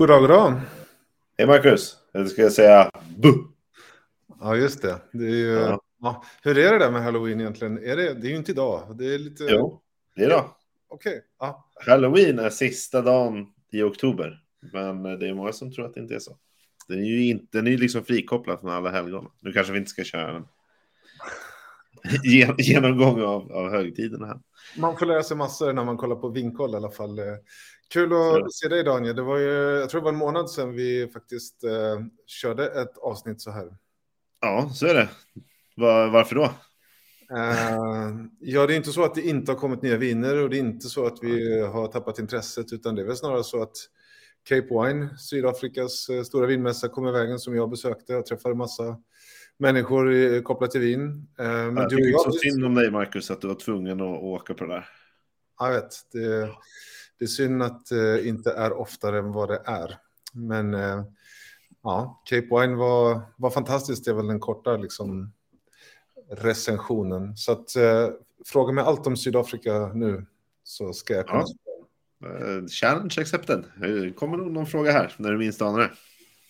[0.00, 0.60] God dag, god dag.
[1.38, 3.32] Hej Marcus, eller ska jag säga bu?
[4.40, 5.00] Ja, just det.
[5.12, 5.80] det är ju, Ja.
[6.00, 6.24] ja.
[6.42, 7.78] Hur är det där med halloween egentligen?
[7.78, 8.96] Är det, det är ju inte idag.
[8.98, 9.44] Det är lite...
[9.50, 9.80] Jo,
[10.16, 10.56] det är då.
[10.88, 11.22] Okej.
[11.38, 11.70] Ja.
[11.86, 14.38] Halloween är sista dagen i oktober.
[14.72, 16.36] Men det är många som tror att det inte är så.
[16.88, 19.30] Den är ju inte, den är liksom frikopplad från alla helgon.
[19.40, 20.44] Nu kanske vi inte ska köra en
[22.24, 24.40] gen- genomgång av, av högtiderna här.
[24.78, 27.18] Man får lära sig massor när man kollar på vinkoll i alla fall.
[27.18, 27.24] Eh,
[27.92, 29.16] Kul att se dig Daniel.
[29.16, 32.98] Det var ju, jag tror det var en månad sedan vi faktiskt eh, körde ett
[32.98, 33.76] avsnitt så här.
[34.40, 35.08] Ja, så är det.
[35.76, 36.44] Var, varför då?
[37.36, 40.56] Eh, ja, det är inte så att det inte har kommit nya viner och det
[40.56, 43.76] är inte så att vi har tappat intresset utan det är väl snarare så att
[44.48, 48.12] Cape Wine, Sydafrikas eh, stora vinmässa, kom i vägen som jag besökte.
[48.12, 48.96] Jag träffade massa
[49.60, 51.28] människor kopplat till vin.
[51.38, 54.54] Eh, men Jag tycker så synd om dig Marcus att du var tvungen att åka
[54.54, 54.88] på det där.
[55.58, 56.50] jag vet, det,
[57.18, 59.98] det är synd att det inte är oftare än vad det är.
[60.32, 61.04] Men eh,
[61.82, 65.32] ja, Cape Wine var, var fantastiskt, det är väl den korta liksom,
[66.30, 67.36] recensionen.
[67.36, 68.08] Så att, eh,
[68.46, 70.26] fråga mig allt om Sydafrika nu
[70.64, 71.44] så ska jag kunna
[72.20, 72.28] Ja.
[72.28, 73.58] Eh, Challenge accepted.
[73.58, 75.90] Eh, Kommer nog någon fråga här när du minst anar det.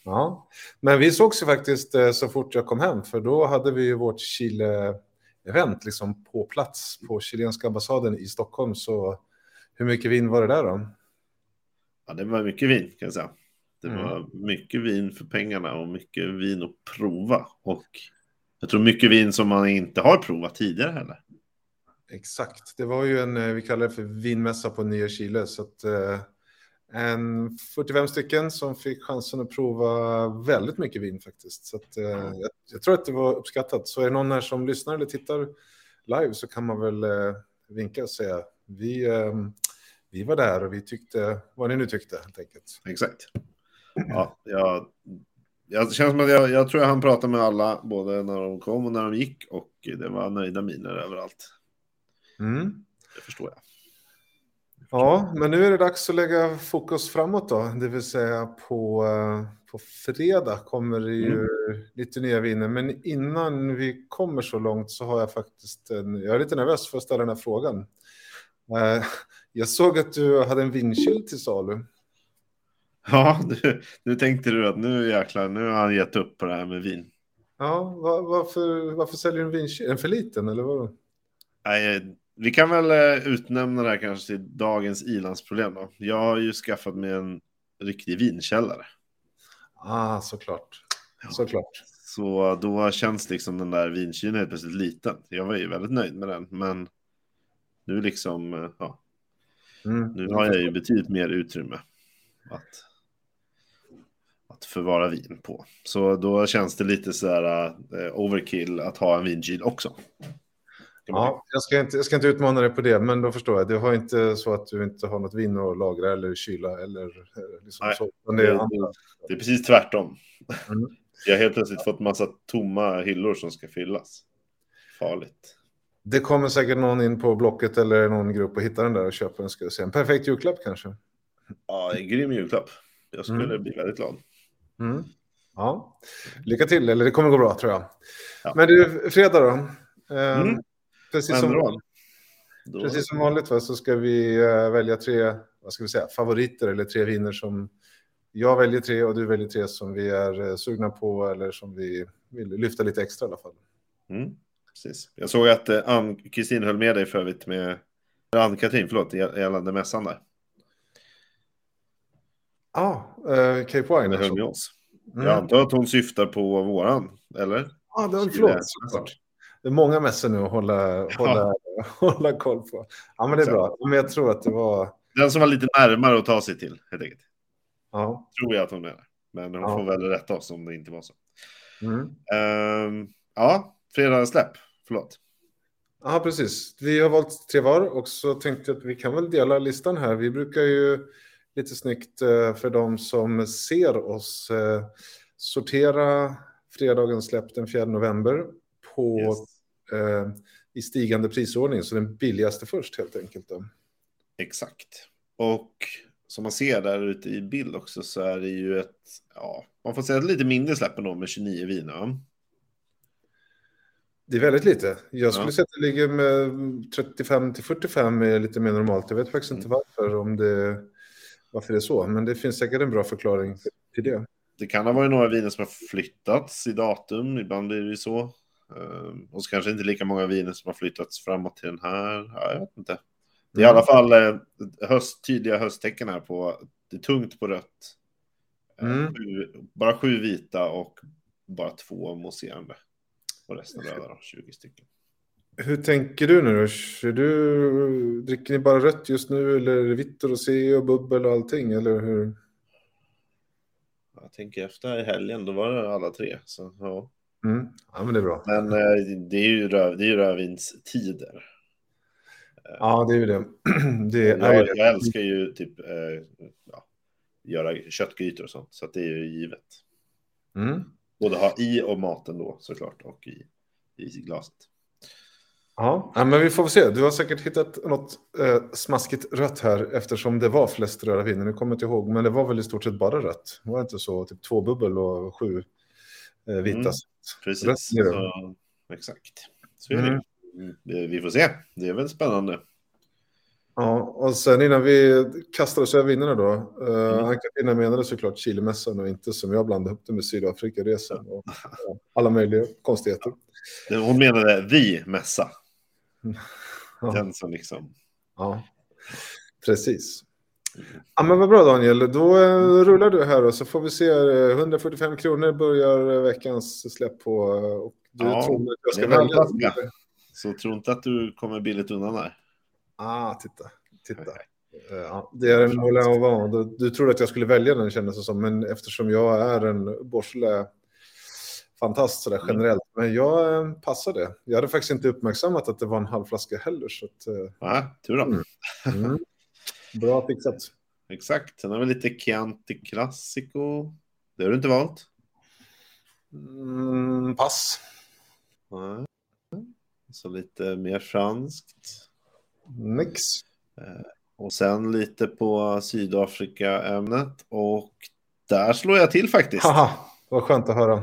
[0.05, 0.49] Ja,
[0.81, 3.85] men vi sågs ju faktiskt eh, så fort jag kom hem, för då hade vi
[3.85, 8.75] ju vårt Chile-event liksom på plats på chilenska ambassaden i Stockholm.
[8.75, 9.21] Så
[9.75, 10.89] hur mycket vin var det där då?
[12.07, 13.31] Ja, det var mycket vin kan jag säga.
[13.83, 14.03] Det Mm.
[14.03, 17.47] var mycket vin för pengarna och mycket vin att prova.
[17.63, 17.85] Och
[18.61, 21.21] jag tror mycket vin som man inte har provat tidigare heller.
[22.13, 25.63] Exakt, det var ju en, eh, vi kallar det för vinmässa på Nya Chile, så
[25.63, 26.19] att eh,
[26.93, 31.65] en 45 stycken som fick chansen att prova väldigt mycket vin faktiskt.
[31.65, 33.89] Så att, eh, jag, jag tror att det var uppskattat.
[33.89, 35.49] Så är det någon här som lyssnar eller tittar
[36.05, 37.35] live så kan man väl eh,
[37.69, 39.35] vinka och säga vi, eh,
[40.11, 42.81] vi var där och vi tyckte vad ni nu tyckte helt enkelt.
[42.89, 43.27] Exakt.
[43.95, 44.87] Ja, jag,
[45.67, 48.61] jag känns som att jag, jag tror jag han pratade med alla, både när de
[48.61, 49.47] kom och när de gick.
[49.51, 51.49] Och det var nöjda miner överallt.
[52.39, 52.85] Mm.
[53.15, 53.70] Det förstår jag.
[54.91, 59.05] Ja, men nu är det dags att lägga fokus framåt då, det vill säga på,
[59.07, 61.47] eh, på fredag kommer det ju
[61.95, 62.69] lite nya viner.
[62.69, 66.89] Men innan vi kommer så långt så har jag faktiskt en, jag är lite nervös
[66.91, 67.79] för att ställa den här frågan.
[68.71, 69.05] Eh,
[69.53, 71.85] Jag såg att du hade en vinkyl till salu.
[73.11, 76.55] Ja, nu, nu tänkte du att nu jäklar, nu har han gett upp på det
[76.55, 77.11] här med vin.
[77.59, 79.85] Ja, va- varför, varför säljer du en vinkyl?
[79.85, 80.93] Är den för liten eller vadå?
[81.65, 85.93] Nej, vi kan väl eh, utnämna det här kanske till dagens ilandsproblem då.
[85.99, 87.41] Jag har ju skaffat mig en
[87.83, 88.87] riktig vinkällare.
[89.75, 90.85] Ah, såklart.
[91.31, 91.83] Såklart.
[92.05, 95.17] Så då känns liksom den där vinkylen helt plötsligt liten.
[95.29, 96.89] Jag var ju väldigt nöjd med den, men
[97.85, 99.01] nu liksom, eh, ja,
[99.85, 100.13] Mm.
[100.13, 101.81] nu har jag ju betydligt mer utrymme
[102.51, 102.85] att,
[104.49, 105.65] att förvara vin på.
[105.85, 109.95] Så då känns det lite så här eh, overkill att ha en vinkyl också.
[111.15, 113.69] Ja, jag ska, inte, jag ska inte utmana dig på det, men då förstår jag.
[113.69, 117.05] Det har inte så att du inte har något vin att lagra eller kyla eller
[117.07, 118.11] eh, liksom Nej, så.
[118.33, 118.93] Det Det är andra.
[119.29, 120.17] det är precis tvärtom.
[120.69, 120.89] Mm.
[121.27, 124.23] Jag har helt plötsligt fått massa tomma hyllor som ska fyllas.
[124.99, 125.57] Farligt.
[126.03, 129.13] Det kommer säkert någon in på Blocket eller någon grupp och hittar den där och
[129.13, 129.51] köper den.
[129.51, 129.87] Ska jag säga.
[129.87, 130.95] En perfekt julklapp kanske.
[131.67, 132.71] Ja, en grym julklapp.
[133.11, 133.63] Jag skulle Mm.
[133.63, 134.17] bli väldigt glad.
[134.81, 135.05] Mm.
[135.57, 136.01] Ja,
[136.45, 137.85] lycka till, eller det kommer gå bra tror jag.
[138.45, 138.53] Ja.
[138.57, 139.49] Men du, fredag då.
[140.15, 140.63] Ehm, Mm.
[141.13, 141.81] Precis, som, då?
[142.65, 146.09] Då- precis som vanligt va, så ska vi eh, välja tre vad ska vi säga,
[146.17, 147.69] favoriter eller tre viner som
[148.33, 151.75] jag väljer tre och du väljer tre som vi är eh, sugna på eller som
[151.75, 153.53] vi vill lyfta lite extra i alla fall.
[154.11, 154.37] Mm,
[154.73, 155.11] precis.
[155.15, 157.79] Jag såg att eh, Ann-Kristin höll med dig för övrigt med
[158.37, 160.21] Ann-Katrin, förlåt, gällande mässan där.
[162.73, 164.17] Ja, eh, Cape Wine.
[164.17, 164.35] Alltså.
[164.35, 164.71] med oss.
[165.15, 165.27] Mm.
[165.27, 167.71] Jag antar att hon syftar på våran, eller?
[167.95, 168.33] Ja, Chile.
[168.33, 168.57] förlåt.
[168.61, 169.17] såklart.
[169.63, 171.53] Det är många mässor nu att hålla, hålla,
[171.99, 172.87] hålla koll på.
[173.17, 173.77] Ja, men det är bra.
[173.85, 174.89] Men jag tror att det var...
[175.15, 177.21] Den som var lite närmare att ta sig till, helt enkelt.
[177.93, 178.31] Ja.
[178.41, 179.05] Tror jag att hon menar.
[179.33, 179.77] Men hon Ja.
[179.79, 181.15] får väl rätta oss om det inte var så.
[181.83, 182.01] Mm.
[182.35, 184.51] Ehm, ja, fredagssläpp.
[184.87, 185.19] Förlåt.
[186.05, 186.77] Ja, precis.
[186.81, 189.97] Vi har valt tre var och så tänkte jag att vi kan väl dela listan
[189.97, 190.15] här.
[190.15, 190.99] Vi brukar ju
[191.57, 194.83] lite snyggt eh, för de som ser oss eh,
[195.37, 196.35] sortera
[196.79, 198.47] fredagens släpp den 4 november
[199.01, 200.01] på Yes.
[200.01, 200.29] eh,
[200.75, 203.49] i stigande prisordning, så den billigaste först helt enkelt.
[203.49, 203.65] Då.
[204.39, 204.89] Exakt.
[205.37, 205.73] Och
[206.27, 208.97] som man ser där ute i bild också så är det ju ett,
[209.35, 212.19] ja, man får säga ett lite mindre släpp ändå med 29 viner.
[214.27, 214.97] Det är väldigt lite.
[215.11, 215.53] Jag skulle Ja.
[215.53, 219.07] säga att det ligger med 35 till 45 är lite mer normalt.
[219.11, 219.79] Jag vet faktiskt inte Mm.
[219.97, 220.17] varför.
[220.17, 220.79] Om det,
[221.51, 222.07] varför det är så.
[222.07, 223.57] Men det finns säkert en bra förklaring
[223.95, 224.27] till det.
[224.59, 227.97] Det kan ha varit några viner som har flyttats i datum, ibland blir det ju
[227.97, 228.35] så.
[228.77, 232.31] Ehm, och så kanske inte lika många viner som har flyttats framåt till den här.
[232.35, 232.99] Ja, jag vet inte.
[233.53, 233.77] Det är mm.
[233.77, 234.41] i alla fall eh,
[234.89, 237.97] höst, tydliga hösttecken här på, det är tungt på rött.
[238.81, 239.15] Eh, mm.
[239.73, 241.01] bara sju vita och
[241.47, 242.77] bara två mousserande.
[243.47, 244.87] Och resten röda då, 20 stycken.
[245.57, 246.67] Hur tänker du nu
[247.03, 247.13] då?
[247.13, 251.73] Du, dricker ni bara rött just nu eller vitt och rosé och bubbel och allting?
[251.73, 252.37] Eller hur?
[254.15, 256.39] Jag tänker efter i helgen, då var det alla tre.
[256.45, 257.11] Så, ja.
[257.45, 257.69] Mm.
[257.93, 258.43] ja, men det är bra.
[258.47, 261.45] Men eh, det är ju, röv, det är ju rödvinstider.
[262.79, 263.45] Ja, det är ju det.
[264.13, 266.87] det är jag, jag älskar ju typ eh, ja,
[267.45, 269.65] göra köttgrytor och sånt, så det är ju givet.
[270.57, 270.85] Mm.
[271.21, 273.47] Både ha i och maten då såklart och i,
[273.97, 274.55] i glaset.
[275.77, 276.91] Ja, men vi får se.
[276.91, 281.45] Du har säkert hittat något eh, smaskigt rött här eftersom det var flest röda viner.
[281.45, 283.61] Nu kommer jag inte ihåg, men det var väl i stort sett bara rött.
[283.65, 285.63] Det var inte så, typ två bubbel och sju
[286.47, 286.79] vita.
[286.79, 286.93] Mm,
[287.45, 288.55] precis, så,
[288.93, 289.47] exakt.
[289.79, 290.09] Så är det.
[290.09, 290.77] Mm.
[290.89, 291.11] mm.
[291.11, 291.49] Vi får se.
[291.77, 292.61] Det är väl spännande.
[293.77, 295.25] Ja, och sen innan vi
[295.57, 296.53] kastar oss över vinnarna då.
[296.81, 297.25] Uh, mm.
[297.25, 301.45] Ann-Katarina menade såklart Chilemässan och inte som jag blandade upp det med Sydafrikaresan och
[301.87, 303.33] ja, alla möjliga konstigheter.
[303.89, 305.51] Hon menade vi mässa.
[307.03, 307.13] Ja.
[307.13, 307.95] Den som liksom...
[308.37, 308.63] Ja,
[309.67, 310.25] precis.
[311.15, 314.11] Ja, men vad bra Daniel, då uh, rullar du här och så får vi se.
[314.51, 317.37] 145 kronor börjar veckans släpp på.
[317.37, 319.75] Och du ja, tror att jag ska välja.
[320.33, 322.37] Så tro inte att du kommer billigt undan där.
[322.97, 323.65] Ah, titta.
[324.05, 324.33] titta.
[324.91, 326.79] Ja, det är en Moulin au vent.
[326.79, 330.11] Du, trodde att jag skulle välja den kändes det som, men eftersom jag är en
[330.11, 330.67] Borsle
[331.81, 332.49] fantast sådär mm.
[332.49, 332.83] generellt.
[332.97, 334.35] Men jag eh, passade.
[334.45, 336.89] Jag hade faktiskt inte uppmärksammat att det var en halv flaska heller.
[336.89, 338.23] Så att, eh, ja, tur då.
[338.23, 338.45] Mm.
[338.87, 339.19] Mm.
[339.95, 340.57] Bra fixat.
[341.09, 341.61] Exakt.
[341.61, 343.93] Sen har vi lite Chianti Classico.
[344.37, 345.07] Det har du inte valt?
[346.33, 347.81] Mm, pass.
[348.71, 349.05] Ja.
[350.13, 351.77] Så lite mer franskt.
[352.79, 353.21] Nix.
[353.81, 357.45] Eh, och sen lite på Sydafrika-ämnet.
[357.49, 357.93] Och
[358.49, 359.65] där slår jag till faktiskt.
[359.65, 359.91] Haha,
[360.29, 361.03] vad skönt att höra.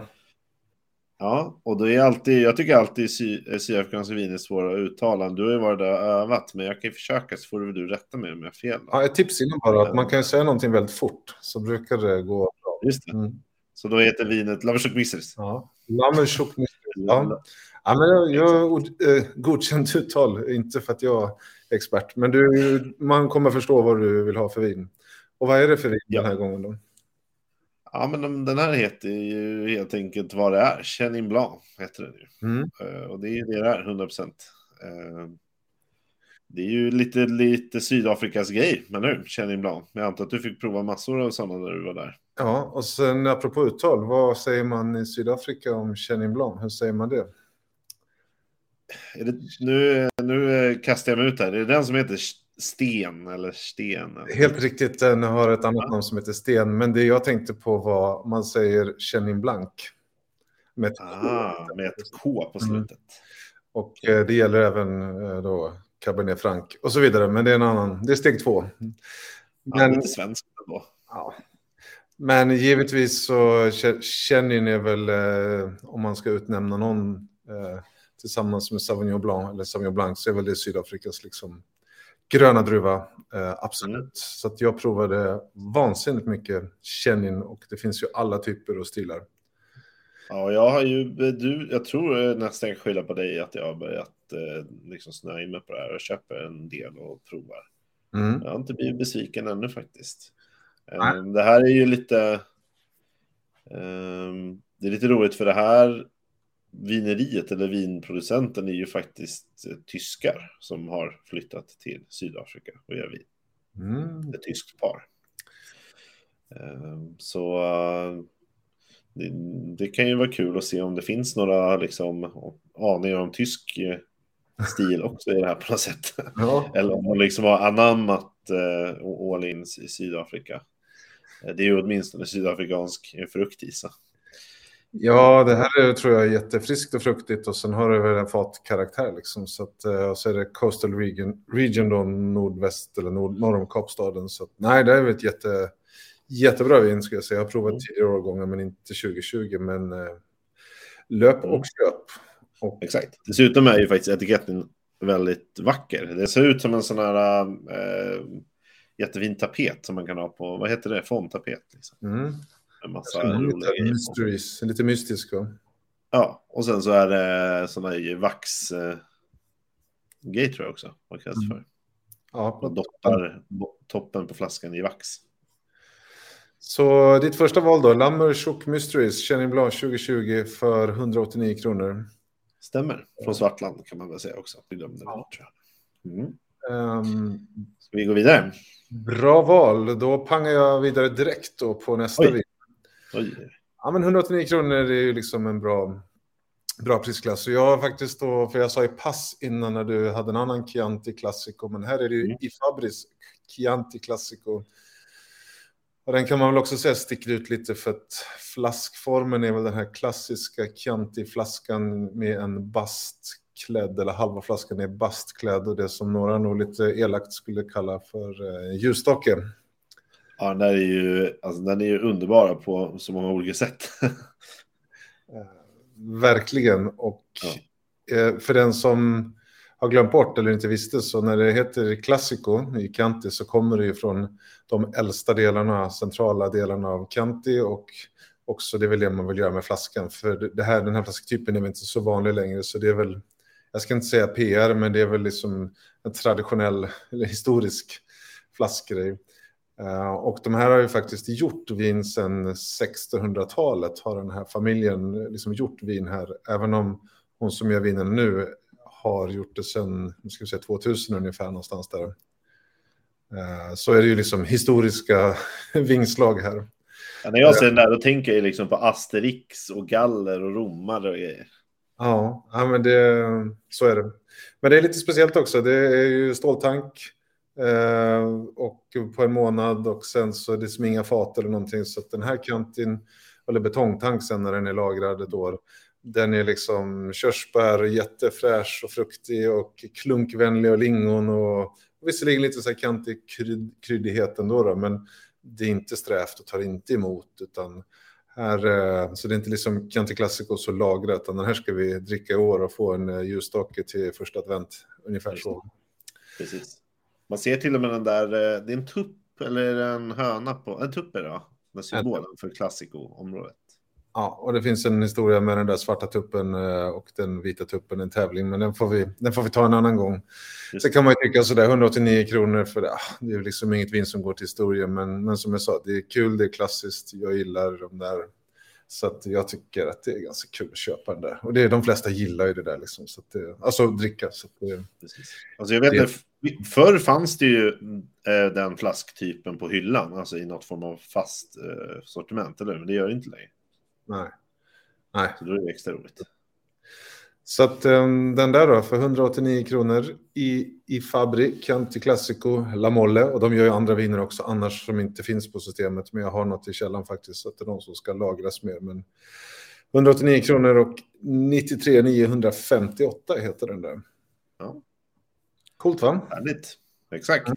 [1.20, 5.30] Ja, och det är alltid, jag tycker alltid sy, sydafrikanska viner är svåra att uttala.
[5.30, 7.88] Du har ju varit där och övat, men jag kan ju försöka så får du
[7.88, 8.80] rätta mig om jag har fel.
[8.92, 12.22] Ja, ett tips innan bara, att man kan säga någonting väldigt fort, så brukar det
[12.22, 12.80] gå bra.
[12.84, 13.12] Just det.
[13.12, 13.32] Mm.
[13.74, 15.34] Så då heter vinet Lamerchuk Miseris.
[15.38, 16.94] Ja, Lamerchuk Miseris.
[16.96, 17.42] Ja.
[17.84, 21.32] ja, men jag, jag eh, godkänt uttal, inte för att jag
[21.70, 22.16] expert.
[22.16, 24.90] Men du, man kommer förstå vad du vill ha för vin.
[25.38, 26.22] Och vad är det för vin ja.
[26.22, 26.76] den här gången då?
[27.92, 30.84] Ja, men den här heter ju helt enkelt vad det är.
[30.84, 32.48] Chenin Blanc heter den ju.
[32.48, 32.70] Mm.
[32.82, 34.52] Uh, och det är det det är, 100 procent.
[34.84, 35.28] Uh,
[36.48, 39.90] det är ju lite, lite Sydafrikas grej, men nu, Chenin Blanc.
[39.92, 42.18] Jag antar att du fick prova massor av sådana när du var där.
[42.38, 46.62] Ja, och sen apropå uttal, vad säger man i Sydafrika om Chenin Blanc?
[46.62, 47.26] Hur säger man det?
[49.16, 51.52] Det, nu, nu kastar jag mig ut här.
[51.52, 52.18] Är det den som heter
[52.58, 54.18] Sten eller Sten?
[54.18, 54.36] Eller?
[54.36, 55.90] Helt riktigt, den har ett annat ja.
[55.90, 56.78] namn som heter Sten.
[56.78, 59.70] Men det jag tänkte på var, man säger Chenin Blanc.
[60.76, 61.76] Med ett, ah, K.
[61.76, 62.70] Med ett K på mm.
[62.70, 62.98] slutet.
[62.98, 63.02] Mm.
[63.72, 67.28] Och eh, det gäller även eh, då Cabernet Franc och så vidare.
[67.28, 68.66] Men det är en annan, det är steg två.
[68.78, 68.94] Men,
[69.64, 70.86] ja, lite svenskt ändå.
[71.10, 71.34] Ja.
[72.16, 77.28] Men givetvis så Chenin är väl, eh, om man ska utnämna någon
[78.22, 81.64] tillsammans med Sauvignon Blanc, eller Sauvignon Blanc, så är väl det Sydafrikas liksom
[82.30, 82.96] gröna druva,
[83.34, 83.96] eh, absolut.
[83.96, 84.10] Mm.
[84.14, 85.40] Så att jag provade
[85.74, 89.22] vansinnigt mycket Chenin och det finns ju alla typer och stilar.
[90.30, 93.76] Ja, jag har ju, du, jag tror nästan jag skylla på dig att jag har
[93.76, 97.64] börjat eh, liksom snöa in mig på det här och köper en del och provar.
[98.14, 98.42] Mm.
[98.44, 100.34] Jag har inte blivit besviken ännu faktiskt.
[100.92, 102.20] Eh, det här är ju lite,
[103.72, 104.34] eh,
[104.78, 106.06] det är lite roligt för det här
[106.80, 113.10] vineriet eller vinproducenten är ju faktiskt eh, tyskar som har flyttat till Sydafrika och gör
[113.10, 113.24] vin.
[113.78, 114.34] Mm.
[114.34, 115.04] Ett tyskt par.
[116.56, 118.24] Ehm, så eh,
[119.14, 119.30] det,
[119.78, 122.32] det, kan ju vara kul att se om det finns några liksom,
[122.78, 123.98] aningar om tysk eh,
[124.66, 126.14] stil också i det här på något sätt.
[126.36, 126.72] Ja.
[126.76, 128.34] Eller om man liksom har anammat
[129.34, 130.62] all in i Sydafrika.
[131.42, 133.90] Det är ju åtminstone sydafrikansk frukt i sig.
[134.92, 138.18] Ja, det här är, tror jag är jättefriskt och fruktigt och sen har det väl
[138.18, 139.48] en fatkaraktär liksom.
[139.48, 143.58] Så att, eh, och så är det Coastal Region, region då, nordväst eller nord, norr
[143.58, 144.30] om Kapstaden.
[144.30, 145.70] Så att, nej, det är väl ett jätte,
[146.28, 147.40] jättebra vin ska jag säga.
[147.40, 147.80] Jag har provat mm.
[147.80, 149.58] tidigare årgångar men inte 2020.
[149.60, 150.16] Men eh,
[151.10, 151.64] löp och mm.
[151.64, 152.04] köp.
[152.62, 152.84] Och...
[152.84, 153.20] Exakt.
[153.26, 156.06] Dessutom är ju faktiskt etiketten väldigt vacker.
[156.06, 157.42] Det ser ut som en sån här...
[157.42, 158.22] Eh,
[158.98, 161.64] jättefin tapet som man kan ha på, vad heter det, fondtapet.
[161.74, 161.98] Liksom.
[162.04, 162.34] Mm.
[162.88, 163.84] En massa Lite roliga på.
[163.84, 165.34] mysteries, lite mystisk.
[165.34, 165.48] va?
[166.12, 168.96] Ja, och sen så är det sådana här vax eh,
[170.22, 170.96] grej tror jag också.
[171.08, 171.66] Vad kallas det för?
[172.32, 175.08] Ja, Man dottar bo- toppen på flaskan i vax.
[176.60, 182.06] Så ditt första val då, Lammer Chook Mysteries, Chenin Blanc 2020 för 189 kronor.
[182.60, 183.06] Stämmer.
[183.24, 184.58] Från Svartland kan man väl säga också.
[184.70, 185.30] Vi glömde det, Ja.
[185.40, 186.14] jag.
[186.14, 186.26] Mm.
[186.72, 187.48] Ehm,
[187.80, 188.52] Ska vi gå vidare?
[188.90, 192.44] bra val, då pangar jag vidare direkt då på nästa Oj.
[193.14, 193.50] Oj.
[193.84, 196.02] Ja, men 189 kronor är ju liksom en bra,
[196.86, 197.48] bra prisklass.
[197.48, 200.36] Och jag har faktiskt då, för jag sa ju pass innan när du hade en
[200.36, 202.38] annan Chianti Classico, men här är det ju Mm.
[202.42, 203.04] i Fabris
[203.48, 204.64] Chianti Classico.
[206.06, 208.14] Och den kan man väl också säga sticker ut lite för att
[208.54, 215.68] flaskformen är väl den här klassiska Chianti-flaskan med en bastklädd, eller halva flaskan är bastklädd
[215.68, 219.38] och det som några nog lite elakt skulle kalla för eh, ljusstake.
[220.38, 223.90] Ja, den är ju, alltså, den är ju underbara på så många olika sätt.
[225.96, 226.88] Verkligen.
[226.88, 227.26] Och
[228.12, 229.34] eh, för den som
[229.78, 233.78] har glömt bort eller inte visste så när det heter Classico i Chianti så kommer
[233.78, 237.86] det ju från de äldsta delarna, centrala delarna av Chianti och
[238.46, 240.10] också det är väl det man vill göra med flaskan.
[240.10, 242.94] För det här, den här flasktypen är väl inte så vanlig längre så det är
[242.94, 243.22] väl,
[243.72, 248.00] jag ska inte säga PR men det är väl liksom en traditionell eller historisk
[248.58, 249.18] flaskgrej.
[249.80, 255.24] Eh, och de här har ju faktiskt gjort vin sedan 1600-talet har den här familjen
[255.24, 256.28] liksom gjort vin här.
[256.50, 257.02] Även om
[257.40, 258.48] hon som gör vinen nu
[258.84, 262.04] har gjort det sedan ska vi säga, 2000 ungefär någonstans där.
[263.38, 265.38] Eh, Så är det ju liksom historiska
[265.74, 266.68] vingslag här.
[267.24, 270.56] Ja, när jag ser den där då tänker jag liksom på Asterix och Galler och
[270.56, 271.48] romare och grejer.
[271.98, 273.26] Ja, ja men det,
[273.70, 274.12] så är det.
[274.62, 275.62] Men det är lite speciellt också.
[275.62, 277.17] Det är ju ståltank eh,
[277.60, 278.24] Eh,
[278.56, 278.84] och
[279.16, 281.86] på en månad och sen så är det som inga fat eller någonting.
[281.86, 283.00] Så att den här kantin,
[283.48, 285.60] eller betongtank sen när den är lagrad ett år,
[286.04, 289.74] den är liksom körsbär, jättefräsch och fruktig och
[290.04, 295.08] klunkvänlig och lingon och visserligen lite så här kantig krydd, kryddighet ändå då, men
[295.42, 297.84] det är inte strävt och tar inte emot utan
[298.36, 301.74] här, eh, så det är inte liksom Chianti Classico så lagrat, utan den här ska
[301.74, 305.66] vi dricka i år och få en eh, ljusstake till första advent, ungefär så.
[306.38, 306.77] Precis.
[307.30, 310.54] Man ser till och med den där, eh, det är en tupp eller en höna
[310.54, 311.44] på, en tupp är det va?
[311.72, 313.56] Med symbolen för Classico-området.
[314.14, 317.66] Ja, och det finns en historia med den där svarta tuppen eh, och den vita
[317.66, 320.22] tuppen, en tävling, men den får vi, den får vi ta en annan gång.
[320.74, 323.74] Just Sen kan man ju tycka sådär 189 kronor för det, ah, det är liksom
[323.74, 326.44] inget vin som går till historien, men, men som jag sa, det är kul, det
[326.44, 328.18] är klassiskt, jag gillar de där.
[328.90, 331.40] Så att jag tycker att det är ganska kul att köpa den där.
[331.44, 334.32] Och det är, de flesta gillar ju det där liksom, så att det, alltså dricka.
[334.32, 335.32] Så det, Precis.
[335.58, 335.98] Alltså jag vet Det-
[336.50, 337.68] inte, förr fanns det ju
[338.28, 342.78] eh, den flasktypen på hyllan, alltså i något form av fast eh, sortiment, eller?
[342.78, 343.50] Men det gör det inte längre.
[344.06, 344.30] nej.
[345.14, 345.34] Nej.
[345.40, 346.22] Så då är det extra roligt.
[347.50, 352.90] Så att um, den där då, för 189 kronor i, i Fabri, Chianti Classico, La
[352.90, 353.24] Molle.
[353.24, 356.14] Och de gör ju andra viner också, annars som inte finns på systemet.
[356.14, 358.64] Men jag har något i källan faktiskt, så att det är de som ska lagras
[358.64, 358.80] mer.
[358.80, 359.04] Men
[359.94, 364.02] 189 kronor och 93 958 heter den där.
[364.60, 364.82] Ja.
[365.78, 366.28] Coolt va?
[366.30, 366.74] Härligt.
[367.12, 367.50] Exakt.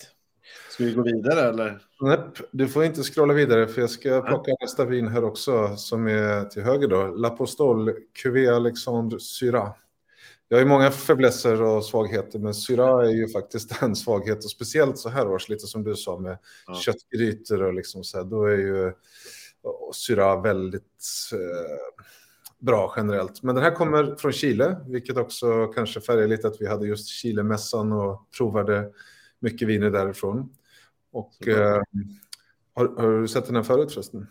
[0.71, 1.78] Ska vi gå vidare eller?
[2.00, 2.19] Nej,
[2.50, 6.45] du får inte scrolla vidare för jag ska plocka nästa vin här också som är
[6.45, 6.97] till höger då.
[6.97, 9.73] L'Apostol Cuvée Alexandre Syrah.
[10.49, 14.50] Jag har ju många fäblesser och svagheter men Syrah är ju faktiskt en svaghet och
[14.50, 16.75] speciellt så här års, lite som du sa med Ja.
[16.75, 18.92] köttgrytor och liksom så här, då är ju
[19.62, 22.00] och Syrah väldigt eh,
[22.59, 23.42] bra generellt.
[23.42, 27.09] Men den här kommer från Chile, vilket också kanske färgar lite att vi hade just
[27.09, 28.90] Chile-mässan och provade
[29.41, 30.55] mycket viner därifrån.
[31.13, 31.83] Och eh,
[32.75, 34.27] har, har du sett den här förut förresten?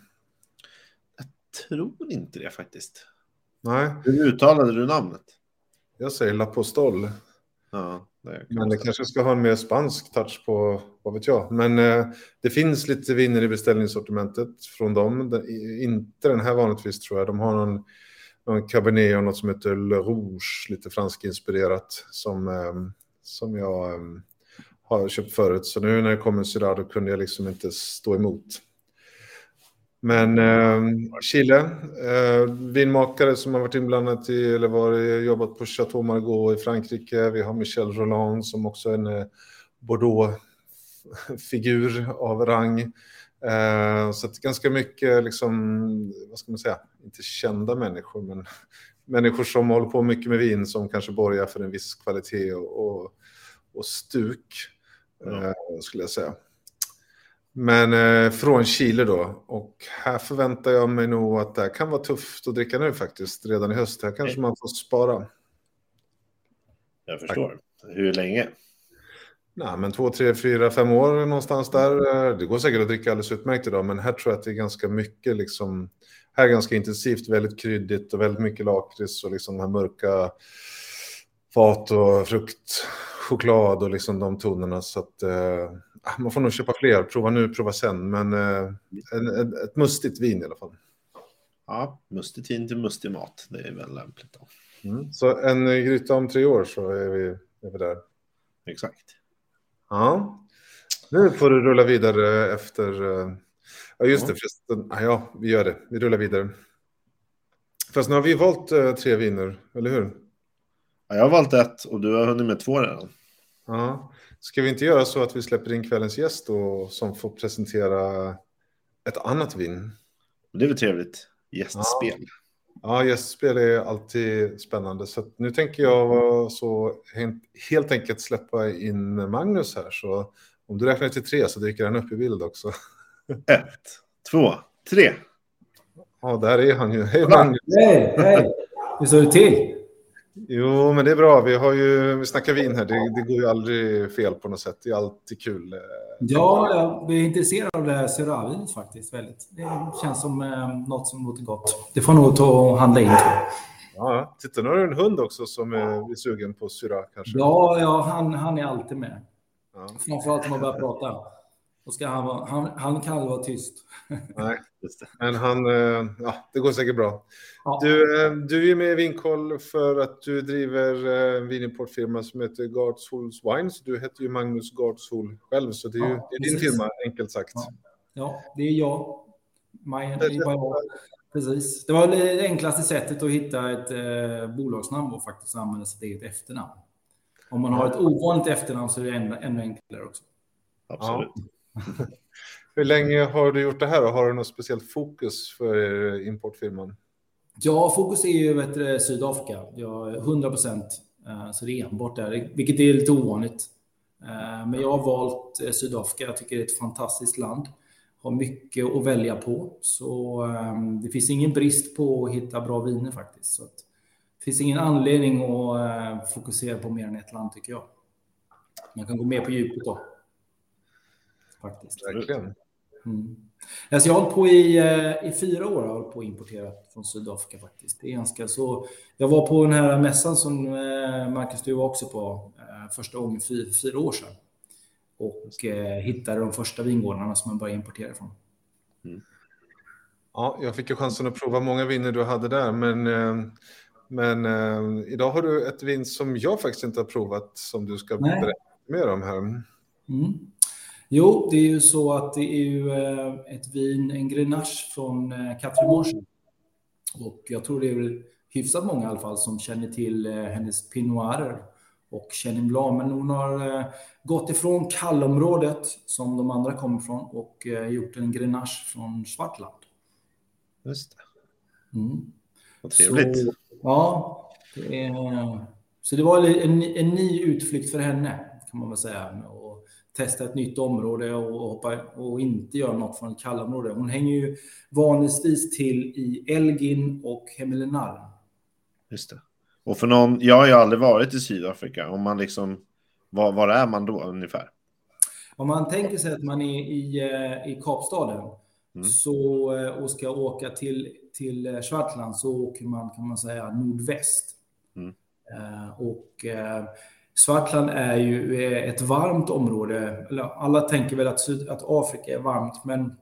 [1.68, 3.06] Tror inte det faktiskt.
[3.60, 5.24] Nej, Hur uttalade du namnet?
[6.00, 7.08] jag säger La Postol.
[7.72, 11.52] Ja, det Men det kanske ska ha en mer spansk touch på, vad vet jag.
[11.52, 12.06] Men eh,
[12.42, 15.30] det finns lite viner i beställningssortimentet från dem.
[15.30, 15.48] Den,
[15.82, 17.26] inte den här vanligtvis tror jag.
[17.26, 17.84] De har någon,
[18.46, 22.74] någon cabernet och något som heter Le Rouge, lite franskinspirerat, som, eh,
[23.22, 24.00] som jag eh,
[24.90, 25.66] har köpt förut.
[25.66, 28.44] Så nu när det kommer Syrah då kunde jag liksom inte stå emot.
[30.02, 30.80] Men eh,
[31.20, 36.64] Chile, eh, vinmakare som har varit inblandat i, eller varit, jobbat på Chateau Margaux i
[36.64, 37.30] Frankrike.
[37.30, 39.24] Vi har Michel Roland som också är en eh,
[39.78, 42.80] Bordeaux-figur av rang.
[43.44, 48.44] Eh, så att ganska mycket, liksom, vad ska man säga, inte kända människor, men
[49.04, 52.86] människor som håller på mycket med vin som kanske borgar för en viss kvalitet och,
[52.86, 53.12] och,
[53.74, 54.46] och stuk,
[55.24, 55.44] Ja.
[55.44, 56.34] eh, skulle jag säga.
[57.52, 59.44] Men eh, från Chile då.
[59.46, 63.46] Och här förväntar jag mig nog att det kan vara tufft att dricka nu faktiskt.
[63.46, 64.02] Redan i höst.
[64.02, 65.26] Här kanske man får spara.
[67.04, 67.58] Jag förstår.
[67.82, 68.48] Hur länge?
[69.54, 72.34] Nej, men två, tre, fyra, fem år någonstans där.
[72.38, 74.54] Det går säkert att dricka alldeles utmärkt idag, men här tror jag att det är
[74.54, 75.90] ganska mycket liksom.
[76.32, 80.32] Här är ganska intensivt, väldigt kryddigt och väldigt mycket lakrits och liksom de här mörka
[81.54, 82.86] fat och frukt,
[83.30, 84.82] choklad och liksom de tonerna.
[84.82, 85.72] Så att eh,
[86.18, 88.72] man får nog köpa fler, prova nu, prova sen, men eh,
[89.12, 90.76] en, ett mustigt vin i alla fall.
[91.66, 94.48] Ja, mustigt vin till mustig mat, det är väl lämpligt då.
[94.88, 95.12] Mm.
[95.12, 97.26] Så en gryta om tre år så är vi,
[97.66, 97.96] är vi där.
[98.66, 99.04] Exakt.
[99.90, 100.38] Ja,
[101.10, 103.20] nu får du rulla vidare efter...
[103.20, 103.32] eh,
[103.98, 104.36] Ja, just det, Ja.
[104.40, 104.88] förresten.
[104.90, 105.76] Ja, ja, vi gör det.
[105.90, 106.48] Vi rullar vidare.
[107.92, 110.10] Fast nu har vi valt eh, tre viner, eller hur?
[111.08, 113.08] Ja, jag har valt ett och du har hunnit med två redan.
[113.70, 114.12] Ja.
[114.40, 118.30] Ska vi inte göra så att vi släpper in kvällens gäst då, som får presentera
[119.08, 119.90] ett annat vin?
[120.52, 121.26] Det är väl trevligt.
[121.50, 122.26] Gästspel.
[122.82, 125.06] Ja, gästspel är alltid spännande.
[125.06, 129.90] Så att nu tänker jag så helt- helt enkelt släppa in Magnus här.
[129.90, 130.32] Så
[130.66, 132.68] om du räknar till tre så dyker han upp i bild också.
[133.46, 133.98] Ett,
[134.30, 134.54] två,
[134.90, 135.12] tre.
[136.22, 137.02] Ja, där är han ju.
[137.04, 137.60] Hej Magnus!
[137.78, 138.52] Hej, hej!
[138.98, 139.79] Hur står det till?
[140.34, 141.40] Jo, men det är bra.
[141.40, 142.84] Vi, har ju, vi snackar vin här.
[142.84, 144.76] Det, det går ju aldrig fel på något sätt.
[144.84, 145.74] Det är alltid kul.
[146.20, 146.68] Ja,
[147.08, 149.14] jag är intresserad av det här Syrah-vinet faktiskt.
[149.14, 149.48] Väldigt.
[149.50, 149.68] Det
[150.02, 151.90] känns som eh, något som låter gott.
[151.94, 153.10] Det får nog ta och handla in.
[153.96, 157.38] Ja, titta, nu har du en hund också som är, är sugen på syra kanske.
[157.38, 159.20] Ja, ja han, han är alltid med.
[159.74, 159.86] Ja.
[160.06, 161.16] Framförallt om man börjar prata.
[161.84, 163.74] Då ska han, han, han kan aldrig vara tyst.
[164.36, 164.58] Nej.
[165.18, 167.24] Men han, eh, ja, det går säkert bra.
[167.64, 167.78] Ja.
[167.82, 172.40] Du, eh, du är med i Vinkoll för att du driver eh, en vinimportfirma som
[172.40, 173.80] heter Gardshools Wines.
[173.80, 176.88] Du heter ju Magnus Gardshol själv, så det är ju Ja, det är din firma,
[177.06, 177.52] enkelt sagt.
[177.54, 177.72] Ja.
[178.12, 179.24] Ja, det är jag.
[179.70, 180.74] Majen, det är bara jag.
[181.32, 181.86] Precis.
[181.86, 186.22] Det var det enklaste sättet att hitta ett eh, bolagsnamn och faktiskt använda sitt eget
[186.22, 186.70] efternamn.
[187.50, 190.22] Om man har ett ovanligt efternamn så är det ännu, ännu enklare också.
[190.86, 191.28] Absolut.
[192.74, 195.76] Hur länge har du gjort det här och har du något speciellt fokus för
[196.14, 196.96] eh, importfirman?
[197.62, 199.64] Ja, fokus är ju du, Sydafrika.
[199.76, 200.86] Jag 100 procent.
[201.54, 203.66] Så det är enbart där, vilket är lite ovanligt.
[204.22, 206.24] Eh, Men jag har valt eh, Sydafrika.
[206.24, 207.66] Jag tycker det är ett fantastiskt land.
[208.22, 209.78] Har mycket att välja på.
[209.80, 213.54] Så eh, det finns ingen brist på att hitta bra viner faktiskt.
[213.54, 217.82] Så det finns ingen anledning att eh, fokusera på mer än ett land tycker jag.
[218.96, 220.00] Man kan gå mer på djupet då.
[221.62, 222.06] Faktiskt.
[222.06, 222.54] Verkligen.
[223.06, 223.36] Mm.
[223.90, 226.26] Alltså jag har hållit på i, eh, i fyra år har jag hållit på att
[226.26, 228.00] importera från Sydafrika faktiskt.
[228.00, 228.86] Det är ganska så.
[229.16, 233.18] Jag var på den här mässan som eh, Marcus du var också på eh, första
[233.18, 234.32] gången för fyra år sedan.
[235.18, 238.30] Och eh, hittade de första vingårdarna som man började importera från.
[240.32, 243.02] Ja, jag fick ju chansen att prova många viner du hade där, men,
[244.08, 247.98] men eh, idag har du ett vin som jag faktiskt inte har provat som du
[247.98, 248.40] ska Nej.
[248.40, 249.38] berätta mer om här.
[249.38, 249.62] Mm.
[251.12, 255.32] Jo, det är ju så att det är ju eh, ett vin, en Grenache från
[255.32, 256.24] eh, Catherine Marshall.
[257.20, 260.32] Och jag tror det är väl hyfsat många i alla fall som känner till eh,
[260.32, 261.62] hennes Pinot Noirer
[262.10, 263.02] och Chenin Blanc.
[263.02, 263.84] Men hon har eh,
[264.24, 269.74] gått ifrån kallområdet som de andra kommer ifrån och eh, gjort en Grenache från Svartland.
[270.84, 271.98] Just det.
[271.98, 272.32] Mm.
[272.82, 273.38] Vad trevligt.
[273.38, 275.66] Så, ja, det är,
[276.02, 279.42] så det var en, en ny utflykt för henne kan man väl säga.
[280.24, 283.90] Testa ett nytt område och, hoppa, och inte göra något från ett kallområde.
[283.90, 284.56] Hon hänger ju
[284.90, 288.20] vanligtvis till i Elgin och Hemelinar.
[289.10, 289.40] Just det.
[289.84, 292.10] Och för någon, jag har ju aldrig varit i Sydafrika.
[292.10, 292.84] Om man liksom,
[293.30, 294.70] var, var är man då ungefär?
[295.56, 298.42] Om man tänker sig att man är i, eh, i Kapstaden
[298.94, 299.08] Mm.
[299.08, 303.70] så, eh, och ska åka till, till eh, Svartland så åker man kan man säga
[303.70, 304.56] nordväst.
[304.96, 305.14] Mm.
[305.98, 306.44] Och
[307.44, 310.26] Svartland är ju ett varmt område.
[310.56, 313.16] Alla tänker väl att, Syd, att Afrika är varmt, men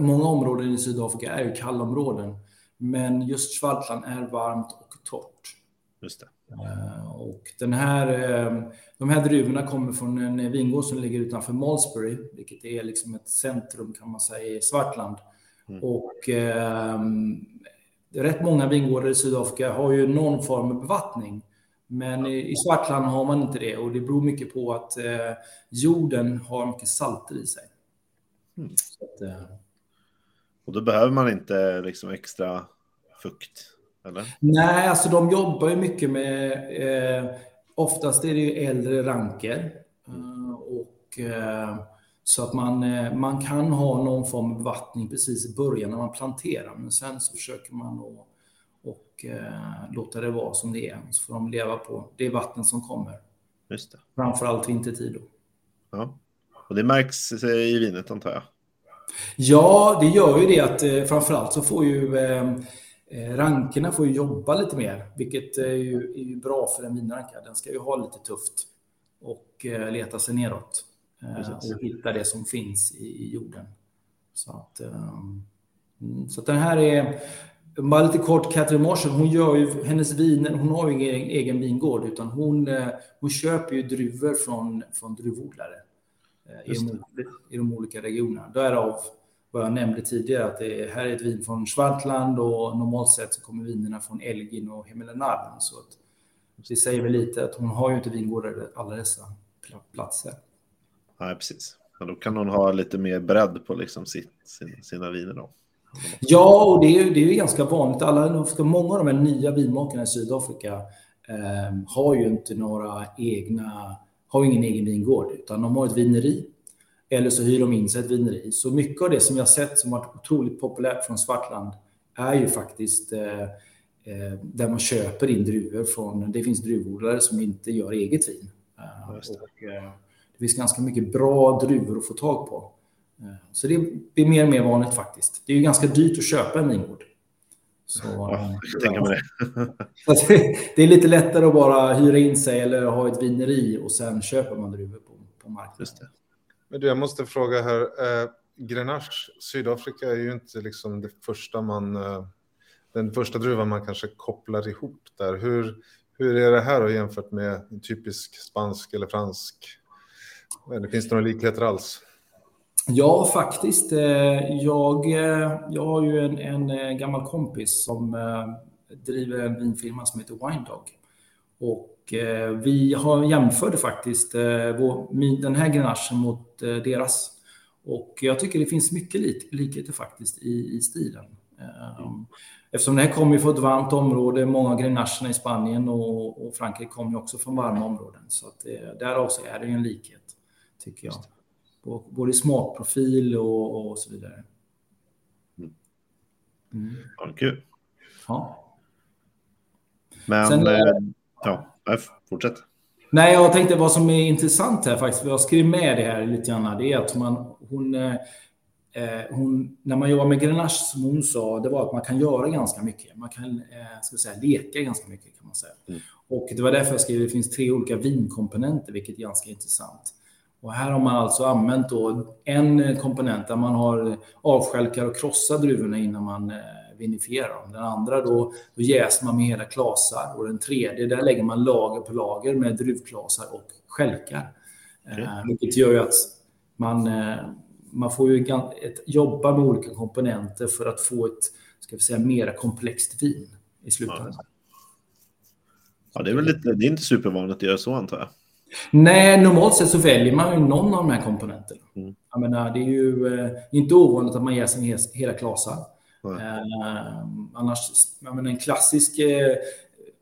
[0.00, 2.34] många områden i Sydafrika är ju kallområden.
[2.76, 5.56] Men just Svartland är varmt och torrt.
[6.02, 6.26] Just det.
[6.54, 8.62] Eh, Och den här, eh,
[8.98, 13.28] de här druvorna kommer från en vingård som ligger utanför Malmesbury, vilket är liksom ett
[13.28, 15.16] centrum kan man säga i Svartland.
[15.68, 15.82] Mm.
[15.82, 17.00] Och eh,
[18.14, 21.42] rätt många vingårdar i Sydafrika har ju någon form av bevattning.
[21.94, 25.32] Men i, i Svartland har man inte det och det beror mycket på att eh,
[25.70, 27.62] jorden har mycket salter i sig.
[28.58, 28.70] Mm.
[28.76, 29.42] Så att, eh,
[30.64, 32.64] Och då behöver man inte liksom extra
[33.22, 34.36] fukt, eller?
[34.40, 36.52] Nej, alltså de jobbar ju mycket med,
[37.22, 37.30] eh,
[37.74, 39.72] oftast är det ju äldre ranker.
[40.08, 41.76] Eh, och eh,
[42.26, 45.96] Så att man, eh, man kan ha någon form av bevattning precis i början när
[45.96, 48.26] man planterar, men sen så försöker man att
[48.84, 51.00] och eh, låta det vara som det är.
[51.10, 53.14] Så får de leva på det vatten som kommer.
[53.70, 53.98] Just det.
[54.14, 55.12] Framförallt vintertid.
[55.12, 55.20] Då.
[55.90, 56.18] Ja.
[56.68, 58.42] Och det märks i vinet antar jag?
[59.36, 62.54] Ja, det gör ju det att eh, framförallt så får ju eh,
[63.06, 66.94] eh, rankerna får ju jobba lite mer, vilket är ju, är ju bra för en
[66.94, 67.40] vinranka.
[67.44, 68.66] Den ska ju ha lite tufft
[69.20, 70.84] och eh, leta sig neråt
[71.22, 73.66] eh, och hitta det som finns i, i jorden.
[74.34, 77.20] Så att, mm, så att den här är
[77.76, 81.60] bara lite kort, Katrin Marshall, hon gör ju, hennes viner, hon har ju ingen egen
[81.60, 82.88] vingård, utan hon, eh,
[83.20, 85.76] hon köper ju druvor från, från druvodlare
[86.48, 87.04] eh, i de,
[87.50, 88.48] i de olika regionerna.
[88.48, 88.96] Därav
[89.50, 93.34] vad jag nämnde tidigare, att det här är ett vin från Schwartland och normalt sett
[93.34, 95.60] så kommer vinerna från Elgin och Himmelenarden.
[95.60, 95.98] Så att
[96.68, 99.22] det säger väl lite att hon har ju inte vingårdar alla dessa
[99.92, 100.32] platser.
[101.18, 101.76] Nej, precis.
[102.00, 104.32] Ja, då kan hon ha lite mer bredd på liksom sitt,
[104.82, 105.50] sina viner då.
[106.20, 108.02] Ja, och det är, det är ganska vanligt.
[108.02, 110.72] Alla, många av de här nya vinmakarna i Sydafrika
[111.28, 113.96] eh, har ju inte några egna,
[114.28, 116.46] har ingen egen vingård, utan de har ett vineri.
[117.10, 118.52] Eller så hyr de in sig ett vineri.
[118.52, 121.72] Så mycket av det som jag sett som varit otroligt populärt från Svartland
[122.18, 127.40] är ju faktiskt eh, eh, där man köper in druvor från, det finns druvodlare som
[127.40, 128.50] inte gör eget vin.
[128.78, 129.90] Eh, och, eh,
[130.32, 132.73] det finns ganska mycket bra druvor att få tag på.
[133.20, 133.78] Eh, så det
[134.14, 135.42] blir mer och mer vanligt faktiskt.
[135.46, 137.04] Det är ju ganska dyrt att köpa en vingård.
[137.86, 139.20] Så, ja, jag tänker mig
[140.28, 140.58] det.
[140.76, 144.22] det är lite lättare att bara hyra in sig eller ha ett vineri och sen
[144.22, 146.08] köper man druvor på, på marknaden.
[146.68, 147.80] Men du, jag måste fråga här.
[147.80, 152.26] Eh, Grenache, Sydafrika är ju inte liksom det första man, eh,
[152.94, 155.36] den första druvan man kanske kopplar ihop där.
[155.36, 155.76] Hur,
[156.18, 159.56] hur är det här då jämfört med en typisk spansk eller fransk?
[160.74, 162.00] Eller finns det några likheter alls?
[162.86, 163.92] Ja, faktiskt.
[163.92, 168.16] Eh, jag, eh, jag har ju en, en eh, gammal kompis som
[169.06, 170.98] driver en vinfirma som heter Wine Dog.
[171.58, 171.90] Och
[172.64, 177.30] vi har jämförde faktiskt den här grenachen mot deras.
[177.84, 179.20] Och jag tycker det finns mycket
[179.52, 181.24] likheter faktiskt i, i stilen.
[182.70, 186.54] Eftersom det här kommer från ett varmt område, många av grenacherna i Spanien och, och
[186.54, 188.22] Frankrike kommer också från varma områden.
[188.28, 188.60] Så att,
[188.98, 190.22] därav så är det ju en likhet,
[190.84, 191.14] tycker jag
[192.10, 194.44] både smakprofil och, och så vidare.
[195.58, 195.74] Mm.
[196.74, 196.94] Mm.
[197.16, 197.62] Ja, kul.
[198.28, 198.74] Ja.
[200.26, 200.74] Men, Sen, eh,
[201.42, 201.74] ja,
[202.28, 202.54] fortsätt.
[203.12, 206.50] Nej, jag tänkte vad som är intressant här faktiskt, jag skrev med det här lite
[206.50, 208.14] grann, det är att man, hon, eh,
[209.30, 212.48] hon, när man jobbar med Grenache, som hon sa, det var att man kan göra
[212.48, 213.16] ganska mycket.
[213.16, 215.72] Man kan eh, ska säga, leka ganska mycket kan man säga.
[215.88, 216.00] Mm.
[216.28, 220.14] Och det var därför jag skrev det finns tre olika vinkomponenter, vilket är ganska intressant.
[220.64, 221.86] Och här har man alltså använt
[222.44, 226.56] en komponent där man har avskälkar och krossar druvorna innan man eh,
[226.98, 227.72] vinifierar dem.
[227.72, 231.64] Den andra då, då jäser man med hela klasar och den tredje där lägger man
[231.64, 234.52] lager på lager med druvklasar och skälkar.
[235.12, 235.24] Okay.
[235.24, 236.14] Eh, vilket gör ju att
[236.76, 237.36] man, eh,
[237.90, 238.46] man får ju
[238.82, 241.44] ett, jobba med olika komponenter för att få ett
[241.80, 243.48] ska vi säga, mera komplext vin
[243.82, 244.34] i slutändan.
[246.14, 248.28] Ja, det är väl lite, det är inte supervanligt att göra så antar jag.
[248.90, 251.80] Nej, normalt sett så väljer man ju någon av de här komponenterna.
[251.96, 252.14] Mm.
[252.30, 255.78] Jag menar, det är ju eh, inte ovanligt att man ger sig hela klasar.
[256.24, 256.38] Mm.
[256.38, 257.18] Eh,
[257.54, 257.78] annars,
[258.20, 259.56] jag menar, en klassisk eh,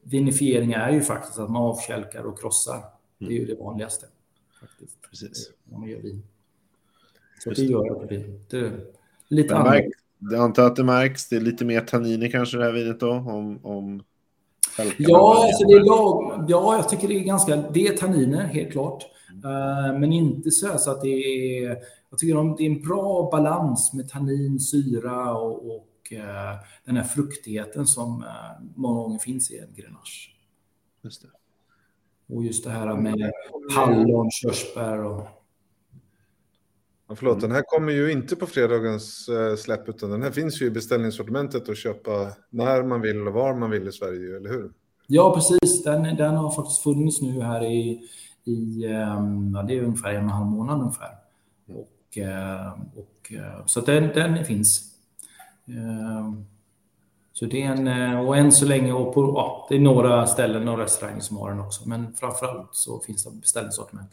[0.03, 2.75] vinifiering är ju faktiskt att man avkälkar och krossar.
[2.75, 2.85] Mm.
[3.19, 4.07] Det är ju det vanligaste.
[4.61, 4.99] Faktiskt.
[5.11, 5.51] Precis.
[5.65, 6.23] När man gör vin.
[7.43, 8.81] Så Just det gör att det blir
[9.29, 9.91] lite annorlunda.
[10.19, 11.29] Jag antar att det märks.
[11.29, 13.11] Det är lite mer tanniner kanske det här vinet då.
[13.11, 14.03] Om, om
[14.99, 17.57] Ja, alltså det är lag, ja, jag tycker det är ganska...
[17.57, 19.05] Det är tanniner, helt klart.
[19.45, 21.79] Uh, men inte så, så att det är...
[22.11, 27.05] Jag tycker det är en bra balans med tannin, syra och, och uh, den här
[27.05, 30.31] fruktigheten som uh, många gånger finns i en grenache.
[31.03, 31.29] Just det.
[32.35, 33.33] Och just det här med
[33.75, 35.42] hallon, körsbär och...
[37.17, 40.71] förlåt, den här kommer ju inte på fredagens släpp, utan den här finns ju i
[40.71, 44.71] beställningssortimentet att köpa när man vill och var man vill i Sverige, eller hur?
[45.07, 45.85] Ja, precis.
[45.85, 48.09] Den, den har faktiskt funnits nu här i,
[48.45, 48.83] i
[49.55, 51.17] ja, det är ungefär en och en halv månad ungefär.
[51.67, 54.95] Och, eh, och, eh, så den, den finns.
[55.67, 56.33] Eh,
[57.33, 60.69] så det är en, och än så länge, och på, ja, det är några ställen
[60.69, 64.11] och restauranger som har den också, men framförallt så finns det beställningssortiment.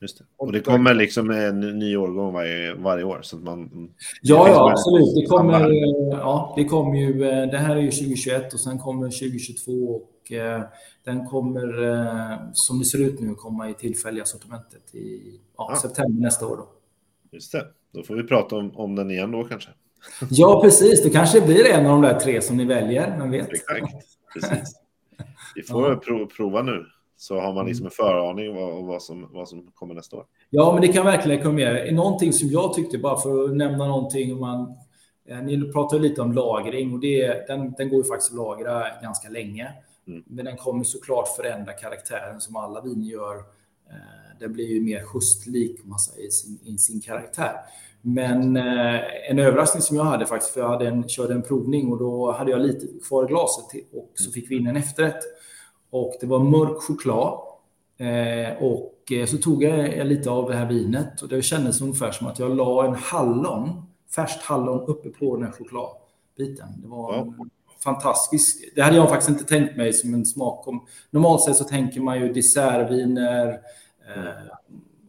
[0.00, 0.24] Just det.
[0.36, 3.18] Och det kommer liksom en ny årgång varje, varje år?
[3.22, 3.90] Så att man,
[4.22, 5.14] ja, ja absolut.
[5.14, 5.70] Det kommer,
[6.12, 7.12] ja, det kommer ju,
[7.46, 10.62] det här är ju 2021 och sen kommer 2022 och eh,
[11.04, 15.76] den kommer, eh, som det ser ut nu, komma i tillfälliga sortimentet i ja, ja.
[15.76, 16.56] september nästa år.
[16.56, 16.68] Då.
[17.32, 19.70] Just det, då får vi prata om, om den igen då kanske.
[20.30, 21.02] Ja, precis.
[21.02, 23.48] Det kanske blir en av de där tre som ni väljer, man vet.
[23.48, 23.92] Exakt,
[24.34, 24.74] precis.
[25.54, 25.96] Vi får Ja.
[25.96, 26.86] prov, prova nu,
[27.20, 30.24] så har man liksom en föraning vad, vad, som, vad som kommer nästa år.
[30.50, 31.92] Ja, men det kan verkligen rekommendera.
[31.92, 34.76] Någonting som jag tyckte, bara för att nämna någonting, om man,
[35.28, 38.36] eh, ni pratar ju lite om lagring och det, den, den går ju faktiskt att
[38.36, 39.72] lagra ganska länge.
[40.06, 40.22] Mm.
[40.26, 43.36] Men den kommer såklart förändra karaktären som alla viner gör.
[43.90, 47.52] Eh, Den blir ju mer höstlik om man säger, i sin, i sin karaktär.
[48.02, 51.92] Men eh, en överraskning som jag hade faktiskt, för jag hade en, körde en provning
[51.92, 55.22] och då hade jag lite kvar i glaset och så fick vi in en efterrätt.
[55.90, 57.38] Och det var mörk choklad.
[57.96, 62.12] Eh, och eh, så tog jag lite av det här vinet och det kändes ungefär
[62.12, 63.82] som att jag la en hallon,
[64.14, 66.68] färskt hallon uppe på den här chokladbiten.
[66.82, 67.50] Det var en
[67.84, 68.74] fantastisk.
[68.74, 70.66] Det hade jag faktiskt inte tänkt mig som en smak.
[71.10, 73.48] Normalt sett så tänker man ju dessertviner,
[74.16, 74.24] eh,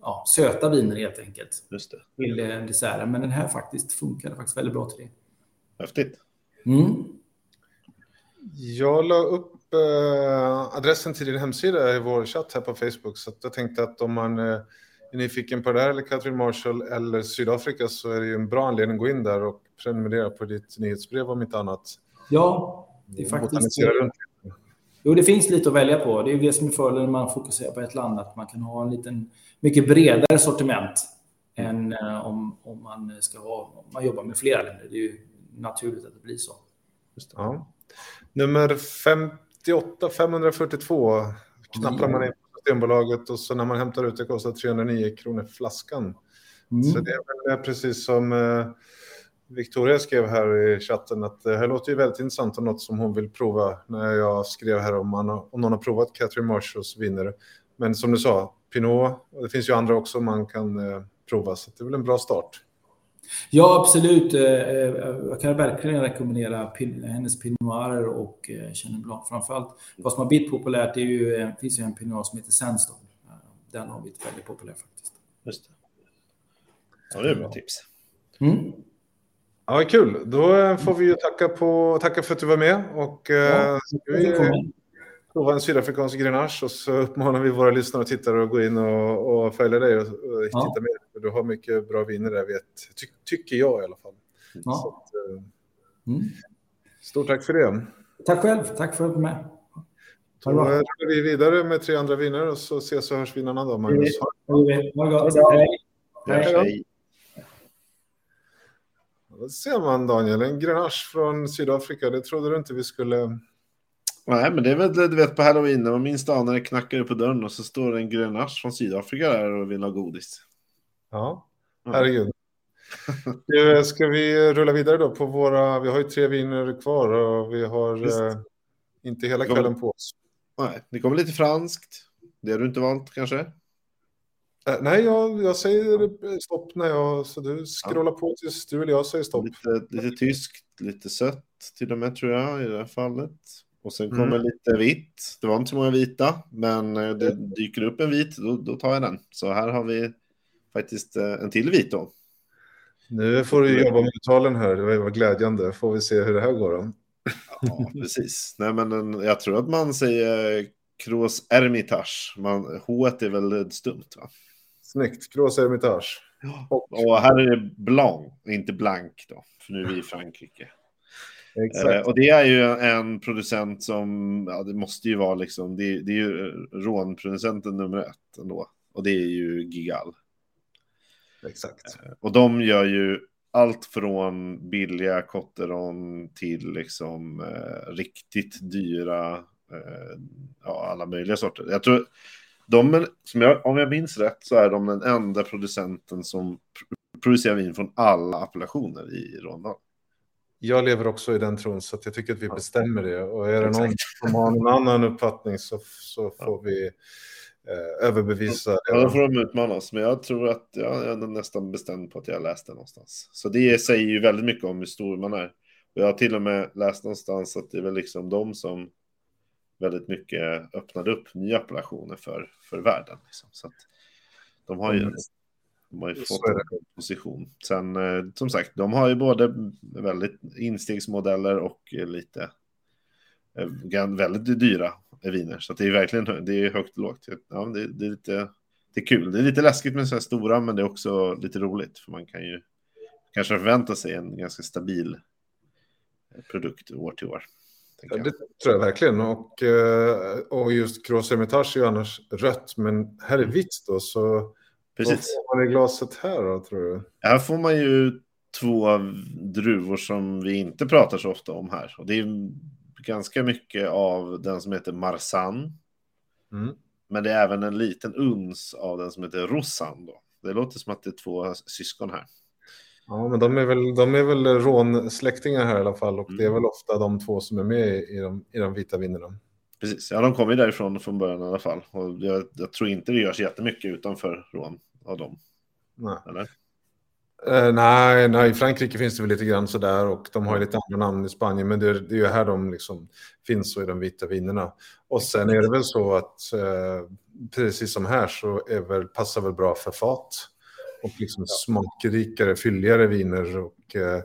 [0.01, 3.11] ja, söta viner helt enkelt Just det, till eh, desserten.
[3.11, 5.83] Men den här faktiskt funkade faktiskt väldigt bra till det.
[5.83, 6.19] häftigt.
[6.65, 7.05] Mm.
[8.53, 13.17] Jag la upp eh, adressen till din hemsida i vår chatt här på Facebook.
[13.17, 14.59] Så jag tänkte att om man eh,
[15.11, 18.49] är nyfiken på det här eller Catherine Marshall eller Sydafrika så är det ju en
[18.49, 21.95] bra anledning att gå in där och prenumerera på ditt nyhetsbrev om inte annat.
[22.29, 23.79] Ja, det är faktiskt...
[23.81, 24.13] Runt.
[25.03, 26.23] Jo, det finns lite att välja på.
[26.23, 28.61] Det är det som är fördelen när man fokuserar på ett land, att man kan
[28.61, 29.29] ha en liten,
[29.59, 31.05] mycket bredare sortiment
[31.55, 34.87] än eh, om, om man ska ha, om man jobbar med flera länder.
[34.89, 35.17] Det är ju
[35.57, 36.51] naturligt att det blir så.
[37.15, 37.67] Just det, ja.
[38.33, 38.75] Nummer
[39.69, 41.25] 58 542
[41.79, 45.43] knappar man in på Systembolaget och så när man hämtar ut det kostar 309 kronor
[45.43, 46.15] flaskan.
[46.71, 46.83] Mm.
[46.83, 48.67] Så det är väl precis som eh,
[49.47, 52.99] Victoria skrev här i chatten att det här låter ju väldigt intressant och något som
[52.99, 56.97] hon vill prova när jag skrev här om, man, om någon har provat Catherine Marshalls
[56.97, 57.33] viner.
[57.77, 61.55] Men som du sa, Pinot, och det finns ju andra också man kan eh, prova
[61.55, 62.61] så det är väl en bra start.
[63.49, 64.33] Ja, absolut.
[64.33, 66.71] Eh, eh, Jag kan verkligen rekommendera
[67.03, 69.29] hennes Pinot Noir och eh, Chenin Blanc.
[69.29, 72.37] Framförallt, vad som har blivit populärt är ju, det finns ju en Pinot Noir som
[72.37, 72.99] heter Sandstone.
[73.71, 75.13] Den har blivit väldigt populär faktiskt.
[75.43, 75.73] Just det.
[77.13, 77.83] Ja, det är bra tips.
[78.39, 78.71] Mm.
[79.65, 80.23] Ja, kul.
[80.25, 84.25] Då får vi ju tacka, på, tacka för att du var med och Ja, vi
[85.39, 85.45] med.
[85.45, 88.77] prova en sydafrikansk Grenache och så uppmanar vi våra lyssnare och tittare att gå in
[88.77, 90.61] och, och följa dig och, och Ja.
[90.61, 90.97] titta med.
[91.13, 92.63] För Du har mycket bra viner där, vet,
[93.01, 94.13] ty, tycker jag i alla fall.
[94.53, 95.03] Så Ja.
[95.05, 95.43] att, eh,
[96.07, 96.21] Mm.
[97.01, 97.85] stort tack för det.
[98.25, 98.63] Tack själv.
[98.63, 99.49] Tack för att du var med.
[100.43, 103.47] Då rullar vi vidare med tre andra viner och så ses och hörs vi en
[103.47, 104.19] annan dag, Magnus.
[104.19, 104.31] Ha-
[104.65, 105.33] det gott.
[106.27, 106.83] hej.
[109.39, 112.09] Då ser man Daniel, en Grenache från Sydafrika.
[112.09, 113.39] Det trodde du inte vi skulle...
[114.27, 117.03] Nej, men det är väl du vet på halloween när man minst anar det knackar
[117.03, 120.41] på dörren och så står det en grenache från Sydafrika där och vill ha godis.
[121.11, 121.49] Ja,
[121.83, 121.91] Ja.
[121.91, 122.31] herregud.
[123.47, 125.79] Du, Ska vi rulla vidare då på våra...
[125.79, 128.37] Vi har ju tre viner kvar och vi har eh,
[129.03, 129.55] inte hela Kom.
[129.55, 130.11] kvällen på oss.
[130.57, 132.05] Nej, det kommer lite franskt.
[132.41, 133.39] Det har du inte valt kanske?
[133.39, 137.25] Eh, nej, jag, jag säger stopp när jag...
[137.25, 139.45] Så du scrollar på tills du eller jag säger stopp.
[139.45, 141.45] Lite, lite tyskt, lite sött
[141.77, 143.31] till och med tror jag i det här fallet.
[143.89, 144.17] Och sen Mm.
[144.19, 145.37] kommer lite vitt.
[145.41, 148.75] Det var inte så många vita, men eh, det dyker upp en vit, då, då
[148.75, 149.19] tar jag den.
[149.31, 150.11] Så här har vi
[150.73, 152.11] faktiskt eh, en till vit då.
[153.09, 154.75] Nu får du jobba med uttalen här.
[154.75, 155.73] Det var glädjande.
[155.73, 156.91] Får vi se hur det här går då.
[157.61, 158.55] Ja, precis.
[158.59, 160.65] Nej, men en, jag tror att man säger
[161.05, 162.35] Cross Hermitage.
[162.37, 164.29] Man, H är väl stumt, va?
[164.81, 165.33] Snyggt.
[165.33, 166.21] Grås Hermitage.
[166.69, 170.67] Och, Och här är det Blanc, inte Blanc då, för nu är vi i Frankrike.
[171.59, 172.07] Eh, exakt.
[172.07, 176.11] och det är ju en producent som, ja det måste ju vara liksom, det, det
[176.11, 178.71] är ju rånproducenten nummer ett ändå.
[178.93, 180.15] Och det är ju Gigal.
[181.47, 182.17] exakt.
[182.19, 183.19] Och de gör ju
[183.51, 189.33] allt från billiga Cotteron till liksom eh, riktigt dyra,
[189.71, 190.19] eh,
[190.63, 191.65] ja alla möjliga sorter.
[191.69, 192.05] Jag tror,
[192.67, 197.19] de, som jag, om jag minns rätt så är de den enda producenten som pr-
[197.23, 199.75] producerar vin från alla appellationer i Rondal.
[200.59, 203.23] Jag lever också i den tron så jag tycker att vi bestämmer det.
[203.23, 206.87] Och är det någon som har någon annan uppfattning så, så får vi
[207.67, 211.27] eh, överbevisa Ja, då får de utmana oss, men jag tror att ja, jag är
[211.27, 213.29] nästan bestämd på att jag har läst det någonstans.
[213.31, 215.45] Så det säger ju väldigt mycket om hur stor man är.
[215.95, 218.89] Och jag har till och med läst någonstans att det är väl liksom de som
[219.79, 223.17] väldigt mycket öppnade upp nya appellationer för, för världen.
[223.25, 223.49] Liksom.
[223.51, 223.73] Så att
[224.67, 225.13] de har ju, Mm.
[225.89, 227.53] De har ju fått en position.
[227.67, 232.51] Sen eh, som sagt, de har ju både väldigt instegsmodeller och eh, lite
[233.93, 235.59] eh, väldigt dyra viner.
[235.59, 237.27] Så det är verkligen det är högt och lågt.
[237.49, 238.49] Ja, det, det är lite,
[238.93, 239.31] det är kul.
[239.31, 241.99] Det är lite läskigt med så här stora, men det är också lite roligt.
[241.99, 242.61] För man kan ju
[243.31, 245.17] kanske förvänta sig en ganska stabil
[246.51, 247.43] produkt år till år.
[248.01, 248.31] Ja, det
[248.63, 249.21] tror jag verkligen.
[249.21, 249.63] Och,
[250.49, 253.99] och just Gros Hermitage är ju annars rött, men här är vitt då.
[253.99, 254.55] Så
[255.03, 255.35] Precis.
[255.37, 257.03] vad får man i glaset här då, tror du?
[257.19, 258.19] Här får man ju
[258.59, 258.87] två
[259.53, 261.95] druvor som vi inte pratar så ofta om här.
[261.97, 262.25] Och det är
[263.05, 265.55] ganska mycket av den som heter Marsan.
[266.51, 266.75] Mm.
[267.09, 270.05] Men det är även en liten uns av den som heter Rossan.
[270.05, 270.21] Då.
[270.43, 272.25] Det låter som att det är två syskon här.
[273.07, 276.19] Ja, men de är väl, de är väl rånsläktingar här i alla fall.
[276.19, 276.53] Och det är Mm.
[276.61, 279.35] väl ofta de två som är med i de, i de vita vinerna.
[279.79, 281.81] Precis, ja de kommer ju därifrån från början i alla fall.
[281.91, 284.79] Och jag, jag tror inte det görs jättemycket utanför rån
[285.09, 285.39] av dem.
[285.95, 286.17] Nej.
[286.29, 286.49] Eller?
[287.47, 290.59] Eh, nej, nej, i Frankrike finns det väl lite grann sådär och de har ju
[290.59, 293.07] lite andra namn i Spanien, men det, det är ju här de liksom
[293.47, 294.73] finns så i de vita vinerna.
[295.07, 297.09] Och sen är det väl så att eh,
[297.55, 300.33] precis som här så är väl, passar väl bra för fat
[301.03, 304.21] och liksom smakrikare, fylligare viner och eh,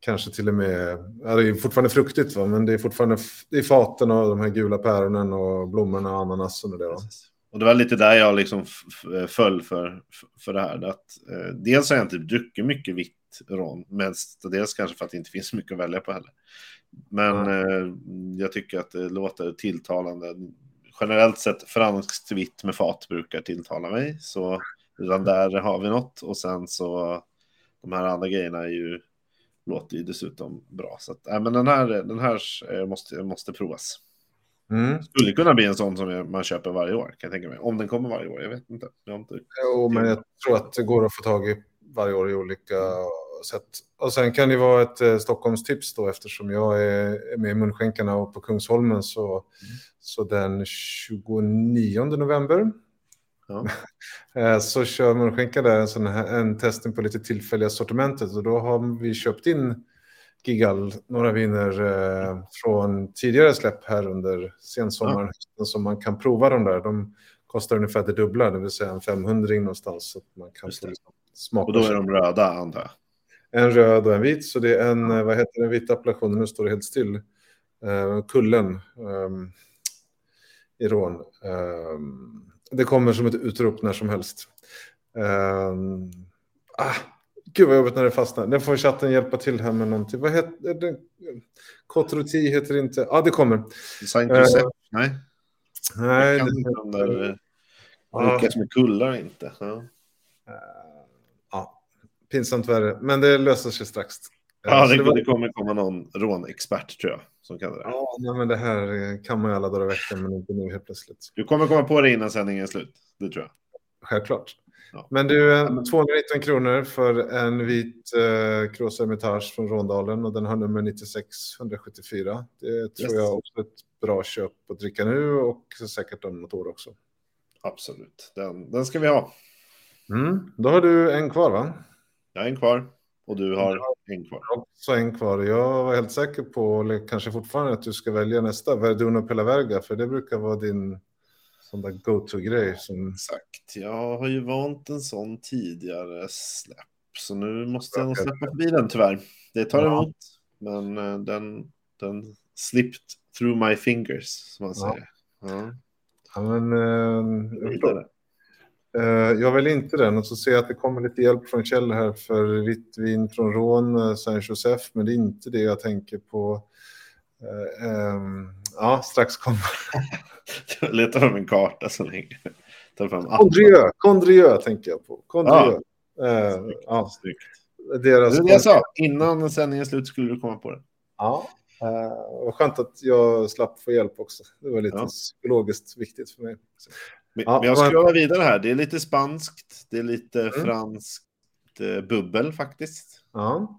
[0.00, 3.16] kanske till och med, ja, det är fortfarande fruktigt va, men det är fortfarande
[3.50, 6.88] det är faten och de här gula päronen och blommorna och ananasen och det.
[6.88, 6.94] Va?
[6.94, 7.31] Precis.
[7.52, 8.64] Och det var lite där jag liksom
[9.28, 10.02] föll för,
[10.40, 10.84] för det här.
[10.84, 13.16] Att, eh, dels har jag inte druckit mycket vitt
[13.48, 14.14] rån, men
[14.50, 16.30] dels kanske för att det inte finns mycket att välja på heller.
[17.10, 17.94] Men eh,
[18.38, 20.34] jag tycker att det låter tilltalande.
[21.00, 24.18] Generellt sett franskt vitt med fat brukar tilltala mig.
[24.20, 24.62] Så
[24.98, 26.22] redan där har vi något.
[26.22, 27.22] Och sen så
[27.82, 29.00] de här andra grejerna är ju,
[29.66, 30.96] låter ju dessutom bra.
[31.00, 32.40] Så att, äh, men den här, den här
[32.72, 33.98] eh, måste, måste provas.
[34.72, 35.02] Mm.
[35.02, 37.58] Skulle kunna bli en sån som man köper varje år, kan jag tänka mig.
[37.58, 38.88] Om den kommer varje år, jag vet inte.
[39.04, 39.34] Jag inte...
[39.64, 41.62] Jo, men jag tror att det går att få tag i
[41.94, 42.74] varje år i olika
[43.50, 43.68] sätt.
[43.98, 48.16] Och sen kan det vara ett eh, Stockholmstips då eftersom jag är, med i Munskänkarna
[48.16, 49.44] och på Kungsholmen så,
[50.00, 52.72] så den 29 november
[53.48, 53.66] Ja.
[54.40, 58.42] eh, så kör Munskänka där en, sån här, en testning på lite tillfälliga sortimentet och
[58.42, 59.84] då har vi köpt in
[60.44, 66.50] Gigal, några viner eh, från tidigare släpp här under sensommaren hösten, som man kan prova
[66.50, 66.80] de där.
[66.80, 67.14] De
[67.46, 70.10] kostar ungefär det dubbla, det vill säga en 500 någonstans.
[70.10, 71.66] Så att man kan liksom smaka.
[71.66, 72.90] Och då är de röda, antar jag.
[73.62, 76.38] En röd och en vit, så det är en, eh, vad heter den vita appellationen,
[76.38, 77.14] nu står det helt still.
[77.84, 79.50] Eh, kullen ehm,
[80.78, 81.22] i rån.
[81.44, 84.48] Ehm, det kommer som ett utrop när som helst.
[85.14, 86.10] Um,
[86.78, 86.94] ah,
[87.54, 88.46] gud vad jobbigt när det fastnar.
[88.46, 90.20] Den får chatten hjälpa till här med någonting.
[90.20, 90.96] Vad heter det?
[91.86, 93.00] Kotroti heter det inte.
[93.00, 93.62] Ja, ah, det kommer.
[94.06, 94.66] Saint Eh, Joseph?
[94.90, 95.10] Nej,
[95.96, 97.34] Nej, jag kan det, där eh,
[98.12, 98.34] Ja.
[98.36, 99.52] lyckas med kullar inte.
[99.60, 99.76] Ja.
[100.48, 100.54] Eh,
[101.52, 101.82] ja,
[102.32, 102.98] pinsamt värre.
[103.00, 104.14] Men det löser sig strax.
[104.16, 107.78] Eh, Ja, så det, var- det kommer komma någon rånexpert tror jag som kan det.
[107.78, 107.84] där.
[107.84, 110.52] Ja, nej, men det här eh, kan man ju alla dagar i veckan, men inte
[110.52, 111.30] nu helt plötsligt.
[111.34, 112.94] Du kommer komma på det innan sändningen är slut.
[113.18, 113.50] Det tror jag.
[114.08, 114.56] Självklart.
[114.92, 115.06] Ja.
[115.10, 120.46] Men du, eh, 219 kronor för en vit eh, Cross Hermitage från Råndalen och den
[120.46, 122.46] har nummer 9674.
[122.60, 123.12] Det tror Yes.
[123.14, 126.90] jag också är ett bra köp att dricka nu och säkert om något år också.
[127.60, 128.32] Absolut.
[128.34, 129.32] Den, den ska vi ha.
[130.10, 130.52] Mm.
[130.56, 131.72] Då har du en kvar va?
[132.32, 132.90] Jag har en kvar
[133.26, 134.40] och du har en kvar.
[134.74, 135.42] Så en kvar.
[135.42, 139.44] Jag var helt säker på, eller kanske fortfarande, att du ska välja nästa, Verdun Pella
[139.44, 140.98] Verga, för det brukar vara din
[141.72, 142.74] sån där go-to-grej.
[142.78, 143.08] Som...
[143.12, 143.76] Exakt.
[143.76, 146.76] Jag har ju vant en sån tidigare släpp.
[147.18, 149.20] Så nu måste jag nog släppa förbi den tyvärr.
[149.54, 149.86] Det tar Ja.
[150.02, 150.16] emot.
[150.58, 153.00] Men eh, den, den slipped
[153.38, 154.90] through my fingers, som man Ja.
[154.92, 155.08] säger.
[155.54, 155.74] Ja.
[156.34, 158.04] Ja, men, eh, jag.
[158.98, 161.64] Eh, jag väljer inte den och så ser jag att det kommer lite hjälp från
[161.64, 165.60] Kjell här för vitt vin från Rån, eh, Saint Joseph, men det är inte det
[165.60, 166.62] jag tänker på.
[167.42, 169.60] Eh, ehm, ja, strax kommer.
[170.80, 172.38] Jag letar fram en karta så länge.
[172.96, 173.38] Tar fram appen.
[173.38, 175.16] Condrieu, Condrieu tänker jag på.
[175.26, 175.80] Condrieu.
[176.22, 176.80] Eh, Snyggt.
[176.86, 177.42] ja, Snyggt.
[178.04, 178.82] deras Det jag sa.
[178.94, 180.82] Innan sändningen slut skulle du komma på det.
[181.18, 181.48] Ja,
[181.80, 184.42] eh, vad skönt att jag slapp få hjälp också.
[184.60, 185.06] Det var lite Ja.
[185.06, 186.56] psykologiskt viktigt för mig.
[187.34, 188.58] Men, Ja, men jag scrollar vidare här.
[188.58, 189.86] Det är lite spanskt.
[189.90, 190.52] Det är lite Mm.
[190.52, 191.24] franskt
[191.80, 193.20] eh, bubbel faktiskt.
[193.32, 193.78] Ja,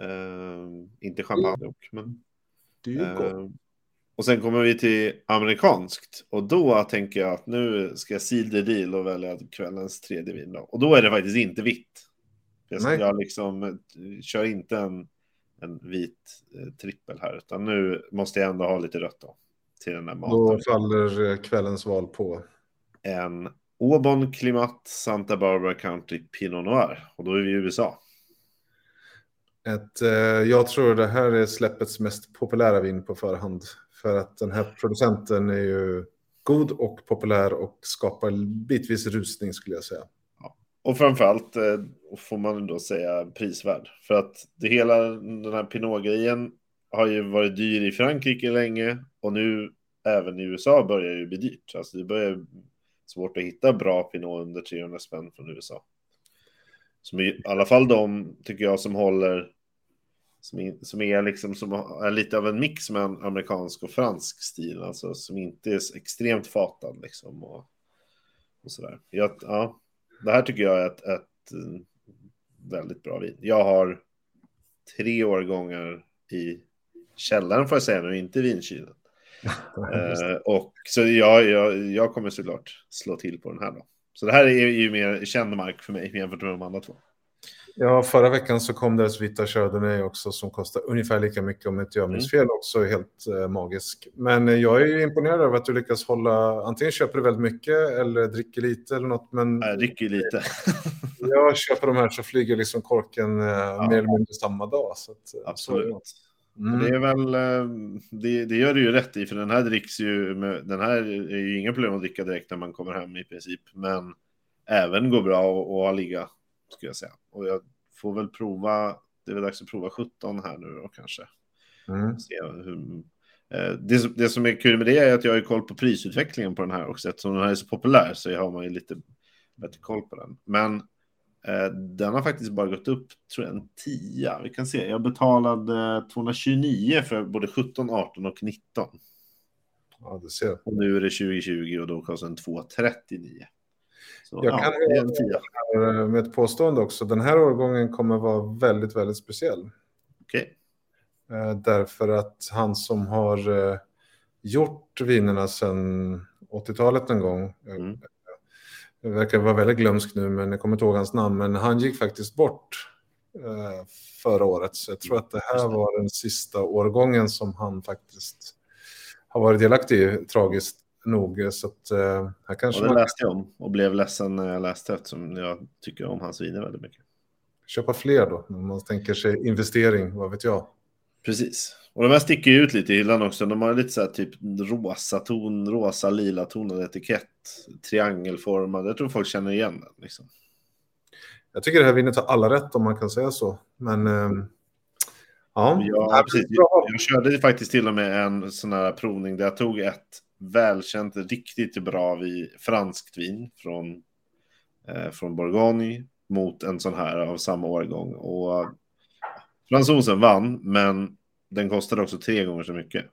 [0.00, 0.66] Eh,
[1.00, 2.22] inte champagne dock, men...
[2.84, 3.52] det är ju gott.
[4.16, 6.24] Och sen kommer vi till amerikanskt.
[6.30, 10.34] Och då tänker jag att nu ska jag seal the deal och välja kvällens tredje
[10.34, 10.52] vin.
[10.52, 10.60] Då.
[10.60, 12.08] Och då är det faktiskt inte vitt.
[12.68, 12.98] Jag, Nej.
[12.98, 13.74] jag liksom eh,
[14.22, 15.08] kör inte en,
[15.60, 17.36] en vit eh, trippel här.
[17.36, 19.36] Utan nu måste jag ändå ha lite rött då.
[19.84, 20.30] Till den här maten.
[20.30, 22.42] Då faller eh, kvällens val på.
[23.02, 23.48] En
[23.80, 27.12] Aubon Klimat Santa Barbara County Pinot Noir.
[27.16, 27.98] Och då är vi i USA.
[29.68, 30.10] Ett, eh,
[30.50, 33.62] jag tror det här är släppets mest populära vin på förhand.
[34.02, 36.04] För att den här producenten är ju
[36.42, 38.30] god och populär och skapar
[38.66, 40.02] bitvis rusning skulle jag säga.
[40.82, 41.80] Och framförallt eh,
[42.18, 43.88] får man då säga prisvärd.
[44.06, 46.52] För att det hela den här Pinot-grejen
[46.90, 49.72] har ju varit dyr i Frankrike länge och nu
[50.04, 51.74] även i USA börjar det bli dyrt.
[51.74, 52.46] Alltså det börjar
[53.06, 55.84] svårt att hitta bra Pinot under 300 spänn från USA.
[57.02, 59.50] Som i alla fall de, tycker jag, som håller
[60.42, 63.90] som är, som är liksom som är lite av en mix med en amerikansk och
[63.90, 67.66] fransk stil, alltså som inte är extremt fatad liksom och,
[68.64, 69.00] och sådär.
[69.10, 69.80] Jag, ja,
[70.24, 71.80] det här tycker jag är ett, ett eh,
[72.70, 73.36] väldigt bra vin.
[73.40, 74.00] Jag har
[74.96, 76.60] tre årgångar i
[77.16, 78.94] källaren får jag säga nu, inte i vinkylen.
[79.76, 83.86] uh, och så jag, jag, jag kommer såklart slå till på den här då.
[84.12, 86.96] Så det här är ju mer känd mark för mig jämfört med de andra två.
[87.74, 91.80] Ja, förra veckan så kom deras vita Chardonnay också som kostar ungefär lika mycket om
[91.80, 92.42] inte jag minns mm.
[92.42, 94.08] fel också, helt eh, magisk.
[94.14, 97.90] Men eh, jag är imponerad över att du lyckas hålla, antingen köper du väldigt mycket
[98.00, 99.32] eller dricker lite eller något.
[99.32, 100.42] Men jag dricker lite.
[101.18, 103.86] jag köper de här så flyger liksom korken eh, ja.
[103.90, 104.92] mer eller mindre samma dag.
[104.96, 106.06] Så att, eh, Absolut.
[106.06, 106.80] Så mm.
[106.80, 107.70] Det är väl, eh,
[108.10, 110.96] det, det, gör du ju rätt i, för den här dricks ju, med, den här
[111.32, 113.60] är ju inga problem att dricka direkt när man kommer hem i princip.
[113.74, 114.14] Men
[114.66, 116.28] även går bra att ha ligga
[116.72, 117.12] skulle jag säga.
[117.30, 117.62] Och jag
[117.94, 118.96] får väl prova,
[119.26, 121.22] det är väl dags att prova 17 här nu då kanske.
[121.88, 122.18] Mm.
[122.18, 123.02] Se hur,
[123.54, 126.54] eh, det, det, som är kul med det är att jag har koll på prisutvecklingen
[126.54, 127.08] på den här också.
[127.08, 128.96] Eftersom den här är så populär så har man ju lite
[129.54, 130.36] bättre koll på den.
[130.44, 130.74] Men
[131.46, 134.42] eh, den har faktiskt bara gått upp, tror jag, en 10.
[134.42, 138.88] Vi kan se, jag betalade 229 för både 17, 18 och 19.
[140.00, 140.58] Ja, det ser.
[140.64, 143.46] Och nu är det 2020 och då kostar den 239.
[144.32, 144.72] Så, jag kan
[145.72, 147.04] ja, med ett påstående också.
[147.04, 149.70] Den här årgången kommer vara väldigt, väldigt speciell.
[150.22, 150.56] Okej.
[151.28, 151.38] Okay.
[151.38, 153.78] Eh, därför att han som har eh,
[154.42, 156.14] gjort vinerna sedan
[156.52, 157.54] 80-talet en gång.
[157.66, 157.98] Mm.
[159.02, 161.36] Verkar vara väldigt glömsk nu, men jag kommer inte ihåg hans namn.
[161.36, 162.88] Men han gick faktiskt bort
[164.22, 164.76] förra året.
[164.76, 168.54] Så jag tror att det här var den sista årgången som han faktiskt
[169.28, 171.48] har varit delaktig i, tragiskt nog.
[171.50, 173.02] Så att, uh, här kanske och det man...
[173.02, 176.60] läste jag om och blev ledsen när jag läste eftersom jag tycker om hans viner
[176.60, 177.02] väldigt mycket.
[177.66, 180.66] Köpa fler då, om man tänker sig investering, vad vet jag.
[181.24, 181.76] Precis.
[181.94, 183.46] Och de här sticker ju ut lite i hyllan också.
[183.46, 184.30] De har lite så här typ
[184.70, 187.28] rosa ton, rosa lila tonad etikett,
[187.90, 188.86] triangelformad.
[188.86, 189.92] Jag tror folk känner igen den.
[189.96, 190.28] Liksom.
[191.52, 193.58] Jag tycker det här vinet har alla rätt om man kan säga så.
[193.76, 194.30] Men eh,
[195.54, 195.82] ja.
[195.84, 196.46] ja precis.
[196.48, 200.18] Jag, jag körde faktiskt till och med en sån här provning där jag tog ett
[200.42, 204.02] välkänt, riktigt bra vi, franskt vin från,
[204.88, 208.14] eh, från Bourgogne mot en sån här av samma årgång.
[208.14, 208.74] Och
[209.68, 211.16] fransosen vann, men
[211.50, 213.06] den kostade också tre gånger så mycket.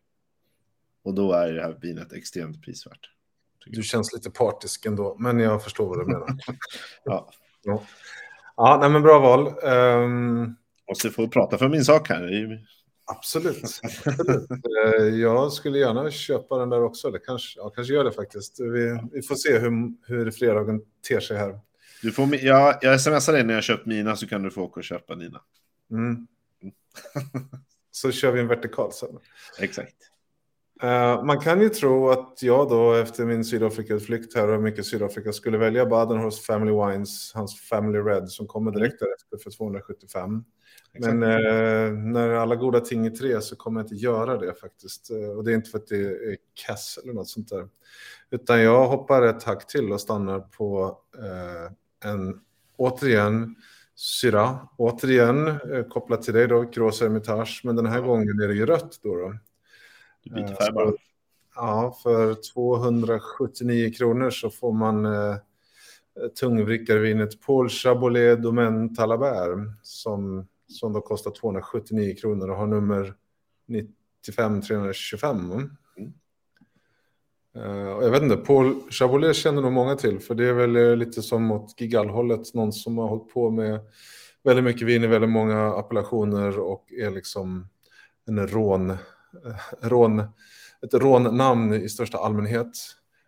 [1.03, 3.09] Och då är det här vinet extremt prisvärt.
[3.65, 6.27] Du känns lite partisk ändå, men jag förstår vad du menar.
[7.03, 7.29] ja.
[7.63, 7.83] ja.
[8.55, 9.53] Ja, nej, men bra val.
[9.63, 10.55] Um...
[10.89, 12.27] Måste få prata för min sak här.
[13.17, 13.81] Absolut.
[14.85, 17.07] Eh, jag skulle gärna köpa den där också.
[17.07, 18.59] Eller kanske, ja, kanske gör det faktiskt.
[18.59, 21.59] Vi, vi får se hur, hur fredagen ter sig här.
[22.01, 24.79] Du får, ja, jag smsar dig när jag köpt mina så kan du få åka
[24.79, 25.41] och köpa dina.
[25.91, 26.27] Mm.
[27.91, 29.19] så kör vi en vertikal sen.
[29.59, 29.95] Exakt.
[30.83, 35.33] Uh, man kan ju tro att jag då efter min Sydafrika-flykt här och mycket Sydafrika
[35.33, 39.09] skulle välja Badenhorst Family Wines, hans Family Red som kommer direkt mm.
[39.09, 40.43] därefter för 275.
[40.93, 45.11] Men eh, när alla goda ting är tre så kommer jag inte göra det faktiskt.
[45.11, 46.37] Eh, och det är inte för att det är
[46.67, 47.67] kass eller något sånt där.
[48.29, 52.39] Utan jag hoppar ett hack till och stannar på eh, en,
[52.77, 53.55] återigen,
[53.95, 54.59] syra.
[54.77, 57.61] Återigen eh, kopplat till dig då, Gros Hermitage.
[57.63, 59.15] Men den här gången är det ju rött då.
[59.15, 59.33] då.
[60.23, 60.93] Du byter färg bara.
[61.55, 65.35] Ja, för 279 kronor så får man eh,
[66.39, 73.13] tungvrickarvinet Paul Chabolet Domaine Talabert som som då kostar 279 kronor och har nummer
[73.67, 75.51] 95 325.
[75.51, 75.69] Mm.
[77.57, 80.95] Uh, jag vet inte, Paul Chabolet känner nog många till, för det är väl eh,
[80.95, 83.79] lite som åt Gigall-hållet, någon som har hållit på med
[84.43, 87.67] väldigt mycket vin i väldigt många appellationer och är liksom
[88.27, 88.97] en rån, uh,
[89.81, 90.19] rån
[90.81, 92.71] ett rånnamn i största allmänhet.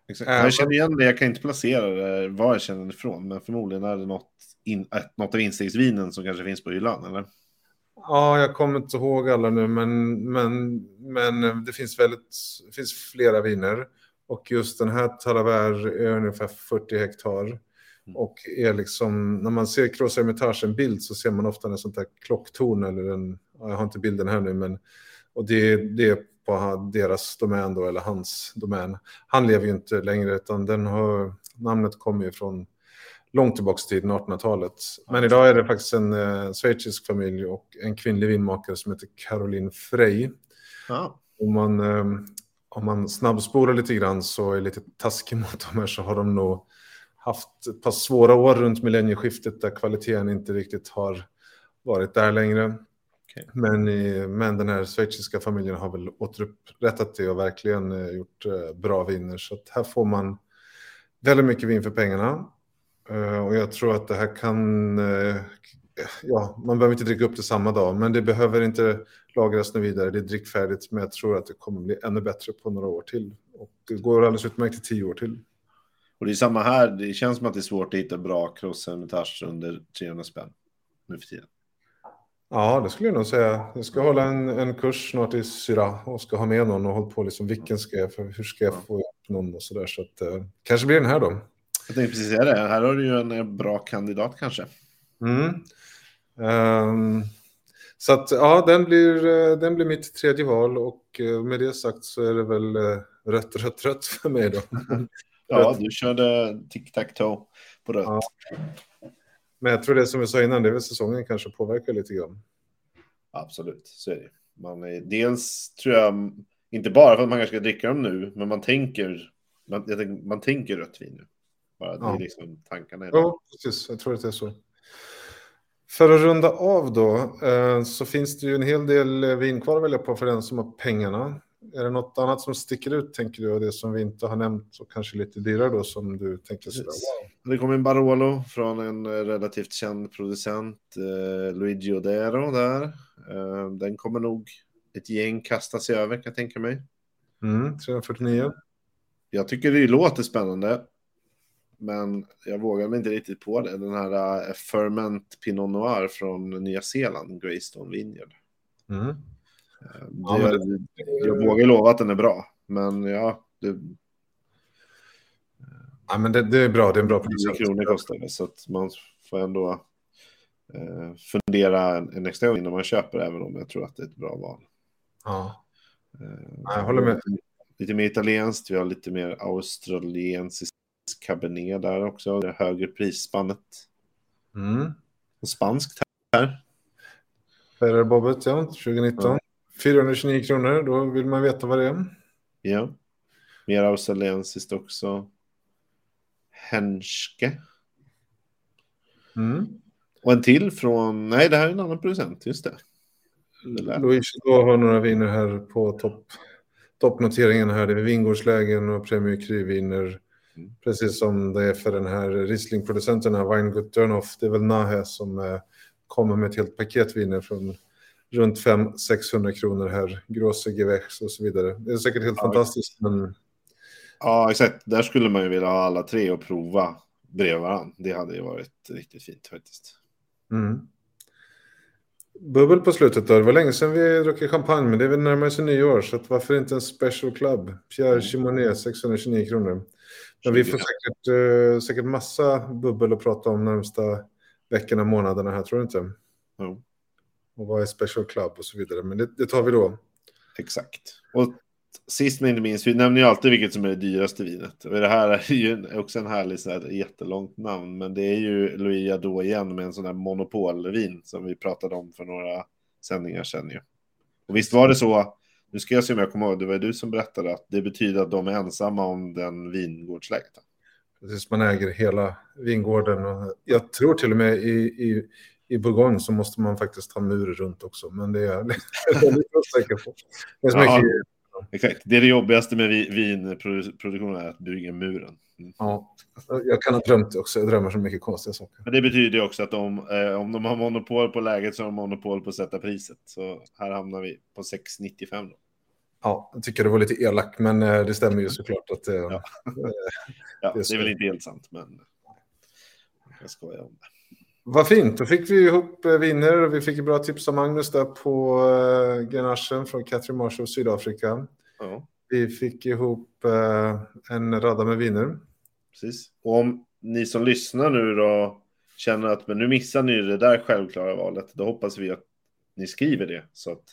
[0.10, 0.30] Exakt.
[0.30, 3.42] Jag känner igen det, jag kan inte placera det, var jag känner det ifrån, men
[3.42, 4.32] förmodligen är det något
[4.64, 4.88] in,
[5.18, 7.26] något av instegsvinen som kanske finns på hyllan, eller?
[7.96, 12.94] Ja, jag kommer inte ihåg alla nu, men, men, men det finns väldigt, det finns
[12.94, 13.88] flera viner.
[14.28, 17.46] Och just den här Talavär är ungefär 40 hektar.
[18.08, 18.18] Mm.
[18.18, 21.78] Och är liksom, när man ser Cross Hermitage en bild så ser man ofta en
[21.78, 24.80] sånt där klocktorn eller en, jag har inte bilden här nu, men
[25.34, 28.98] och det, det är på deras domän då, eller hans domän.
[29.28, 32.66] Han lever ju inte längre, utan den har, namnet kommer ju från
[33.34, 34.74] långt tillbaka till 1800-talet.
[35.12, 39.08] Men idag är det faktiskt en eh, schweizisk familj och en kvinnlig vinmakare som heter
[39.16, 40.30] Caroline Frey.
[40.88, 41.20] Ja.
[41.40, 42.06] Om man, eh,
[42.70, 46.36] om man snabbspolar lite grann så är lite taskig mot dem här så har de
[46.36, 46.66] nog
[47.16, 51.24] haft ett par svåra år runt millennieskiftet där kvaliteten inte riktigt har
[51.84, 52.76] varit där längre.
[53.32, 53.50] Okej.
[53.54, 58.46] Men, i, men den här schweiziska familjen har väl återupprättat det och verkligen eh, gjort
[58.46, 59.38] eh, bra viner.
[59.38, 60.38] Så här får man
[61.20, 62.52] väldigt mycket vin för pengarna.
[63.12, 65.36] Eh, och jag tror att det här kan, eh,
[66.24, 69.00] ja, man behöver inte dricka upp det samma dag, men det behöver inte
[69.36, 70.12] lagras nu vidare.
[70.12, 73.02] Det är drickfärdigt, men jag tror att det kommer bli ännu bättre på några år
[73.02, 73.36] till.
[73.54, 75.40] Och det går alldeles utmärkt i tio år till.
[76.20, 76.88] Och det är samma här.
[76.88, 80.54] Det känns som att det är svårt att hitta bra cross under 300 spänn
[81.08, 81.46] nu för tiden.
[82.50, 83.66] Ja, det skulle jag nog säga.
[83.76, 86.94] Jag ska hålla en, en kurs snart i Syra och ska ha med någon och
[86.94, 89.86] hålla på liksom vilken ska jag, för hur ska jag få upp någon och sådär.
[89.86, 91.42] Så att eh, kanske blir den här då.
[91.92, 92.68] Jag tänkte precis säga det.
[92.68, 94.66] Här har du ju en eh, bra kandidat kanske.
[95.22, 95.64] Mm.
[96.42, 97.24] Ehm,
[97.98, 101.74] så att ja, den blir, eh, den blir mitt tredje val och eh, med det
[101.74, 102.76] sagt så är det väl
[103.26, 104.62] rött, rött, rött för mig då.
[105.48, 107.46] Ja, du körde tic-tac-toe
[107.86, 108.06] på rött.
[108.06, 108.22] Ja.
[109.60, 112.14] Men jag tror det som jag sa innan, det är väl säsongen kanske påverkar lite
[112.14, 112.42] grann.
[113.32, 114.30] Absolut, så är det.
[114.62, 116.32] Man är, dels tror jag,
[116.70, 119.32] inte bara för att man kanske ska dricka dem nu, men man tänker,
[119.68, 121.26] man, tänker, man tänker rött vin nu.
[121.82, 122.16] Bara det Ja.
[122.16, 123.10] är liksom tankarna.
[123.12, 123.90] Ja, precis.
[123.90, 124.52] Jag tror att det är så.
[125.90, 127.16] För att runda av då,
[127.48, 130.42] eh, så finns det ju en hel del vin kvar att välja på för den
[130.44, 131.42] som har pengarna.
[131.74, 134.36] Är det något annat som sticker ut, tänker du, och det som vi inte har
[134.36, 137.52] nämnt och kanske lite dyrare då, som du tänker sådär, wow.
[137.52, 142.84] Det kommer en Barolo från en eh, relativt känd producent, eh, Luigi Odero där.
[143.32, 144.48] Eh, den kommer nog
[144.94, 146.82] ett gäng kasta sig över kan jag tänka mig.
[147.44, 148.52] Mm, 349.
[149.30, 150.82] Jag tycker det låter spännande.
[151.82, 153.78] Men jag vågar mig inte riktigt på det.
[153.78, 158.34] Den här uh, Ferment Pinot Noir från Nya Zeeland, Greystone Vineyard.
[158.90, 159.08] Mm.
[159.10, 159.16] Eh,
[160.12, 160.88] Ja, det, men
[161.26, 162.46] jag vågar lova att den är bra.
[162.68, 163.76] Men ja, det,
[166.08, 167.58] Ja, men det, det är bra, det är en bra 10 producent.
[167.58, 168.30] kronor kostar det.
[168.30, 168.90] Så att man
[169.30, 169.86] får ändå
[170.74, 173.20] eh, fundera en, en extra gång innan man köper.
[173.20, 174.62] Även om jag tror att det är ett bra val.
[175.26, 175.66] Ja.
[176.64, 177.22] Ja, jag håller med.
[177.80, 178.72] Lite mer italienskt.
[178.72, 180.74] Vi har lite mer australiensisk
[181.20, 182.40] cabernet där också.
[182.40, 183.60] Det högre prisspannet.
[184.56, 184.92] Mm.
[185.40, 186.00] Och spanskt
[186.34, 186.64] här.
[187.80, 189.40] Ferrer Bobbet, ja, 2019.
[189.84, 192.06] 429 kronor, då vill man veta vad det är.
[192.62, 192.90] Ja.
[193.68, 195.30] Mer australiensiskt också.
[196.52, 197.58] Henske.
[199.36, 199.68] Mm.
[200.24, 202.78] Och en till från, nej det här är en annan producent, just det.
[204.00, 206.26] Louise då har några viner här på topp,
[206.98, 207.88] toppnoteringen här.
[207.88, 210.20] Det är vingårdslägen och Premier Cru-viner.
[210.84, 214.38] Precis som det är för den här Riesling-producenten, här, Weingut Dörnhoff.
[214.40, 215.60] Det är väl Nahe som eh,
[216.08, 217.76] kommer med ett helt paket viner från
[218.32, 220.24] runt 500-600 kronor här.
[220.28, 221.76] Grosse Gewächs och så vidare.
[221.80, 223.36] Det är säkert helt Ja, fantastiskt, men
[224.20, 224.84] Ja, exakt.
[224.86, 226.96] Där skulle man ju vilja ha alla tre och prova
[227.30, 227.94] bredvid varandra.
[227.98, 229.96] Det hade ju varit riktigt fint faktiskt.
[230.52, 230.80] Mm.
[232.40, 233.34] Bubbel på slutet då.
[233.34, 236.20] Det var länge sedan vi druckit champagne, men det är väl närmare sig nyår, så
[236.28, 237.74] varför inte en special club?
[237.96, 238.22] Pierre Mm.
[238.22, 239.84] Chimonet, 629 kronor.
[240.46, 240.84] Men vi får 20.
[240.84, 244.02] säkert, eh, säkert massa bubbel att prata om närmsta
[244.70, 246.12] veckorna, månaderna här, tror du inte?
[246.60, 246.82] Jo,
[247.58, 249.98] Och vad är special club och så vidare, men det, det tar vi då.
[250.58, 251.02] exakt.
[251.34, 251.54] Och
[252.08, 254.86] sist men inte minst, vi nämner ju alltid vilket som är det dyraste vinet.
[254.86, 258.38] Och det här är ju också en härlig så här, jättelångt namn, men det är
[258.38, 262.64] ju Louis Jadot igen med en sån här monopolvin som vi pratade om för några
[263.02, 263.80] sändningar sedan ju.
[264.48, 265.38] Och visst var det så,
[265.72, 267.82] nu ska jag se om jag kommer ihåg, det var du som berättade att det
[267.82, 270.64] betyder att de är ensamma om den vingårdslägenheten.
[271.20, 273.26] Precis, man äger hela vingården.
[273.26, 275.28] Och jag tror till och med i, i,
[275.68, 278.48] i Bourgogne så måste man faktiskt ha mur runt också, men det är
[279.22, 280.14] jag lite osäker på.
[280.62, 281.28] Det är så mycket,
[281.72, 285.38] Exakt, det är det jobbigaste med vi- vinproduktionen är att bygga muren.
[285.60, 285.74] Mm.
[285.78, 286.16] ja,
[286.48, 288.76] jag kan ha drömt också, jag drömmer så mycket konstiga saker.
[288.84, 291.88] Men det betyder också att de, eh, om de har monopol på läget så har
[291.88, 293.18] de monopol på att sätta priset.
[293.26, 295.56] Så här hamnar vi på 6,95 då.
[296.24, 299.16] Ja, jag tycker det var lite elak, men eh, det stämmer ju såklart att det...
[299.16, 299.42] Ja.
[300.62, 300.98] Ja, Det är det är, så.
[300.98, 302.00] väl inte helt sant, men
[303.42, 304.06] jag skojar om det.
[304.64, 307.92] Vad fint, då fick vi ihop eh, viner och vi fick bra tips av Magnus
[307.92, 311.48] där på eh, Grenachen från Catherine Marshall, Sydafrika.
[311.80, 315.40] Ja, Vi fick ihop eh, en radda med viner.
[315.92, 316.32] precis.
[316.44, 318.62] Och om ni som lyssnar nu då
[318.98, 322.24] känner att men nu missar ni det där självklara valet, då hoppas vi att
[322.76, 323.84] ni skriver det så att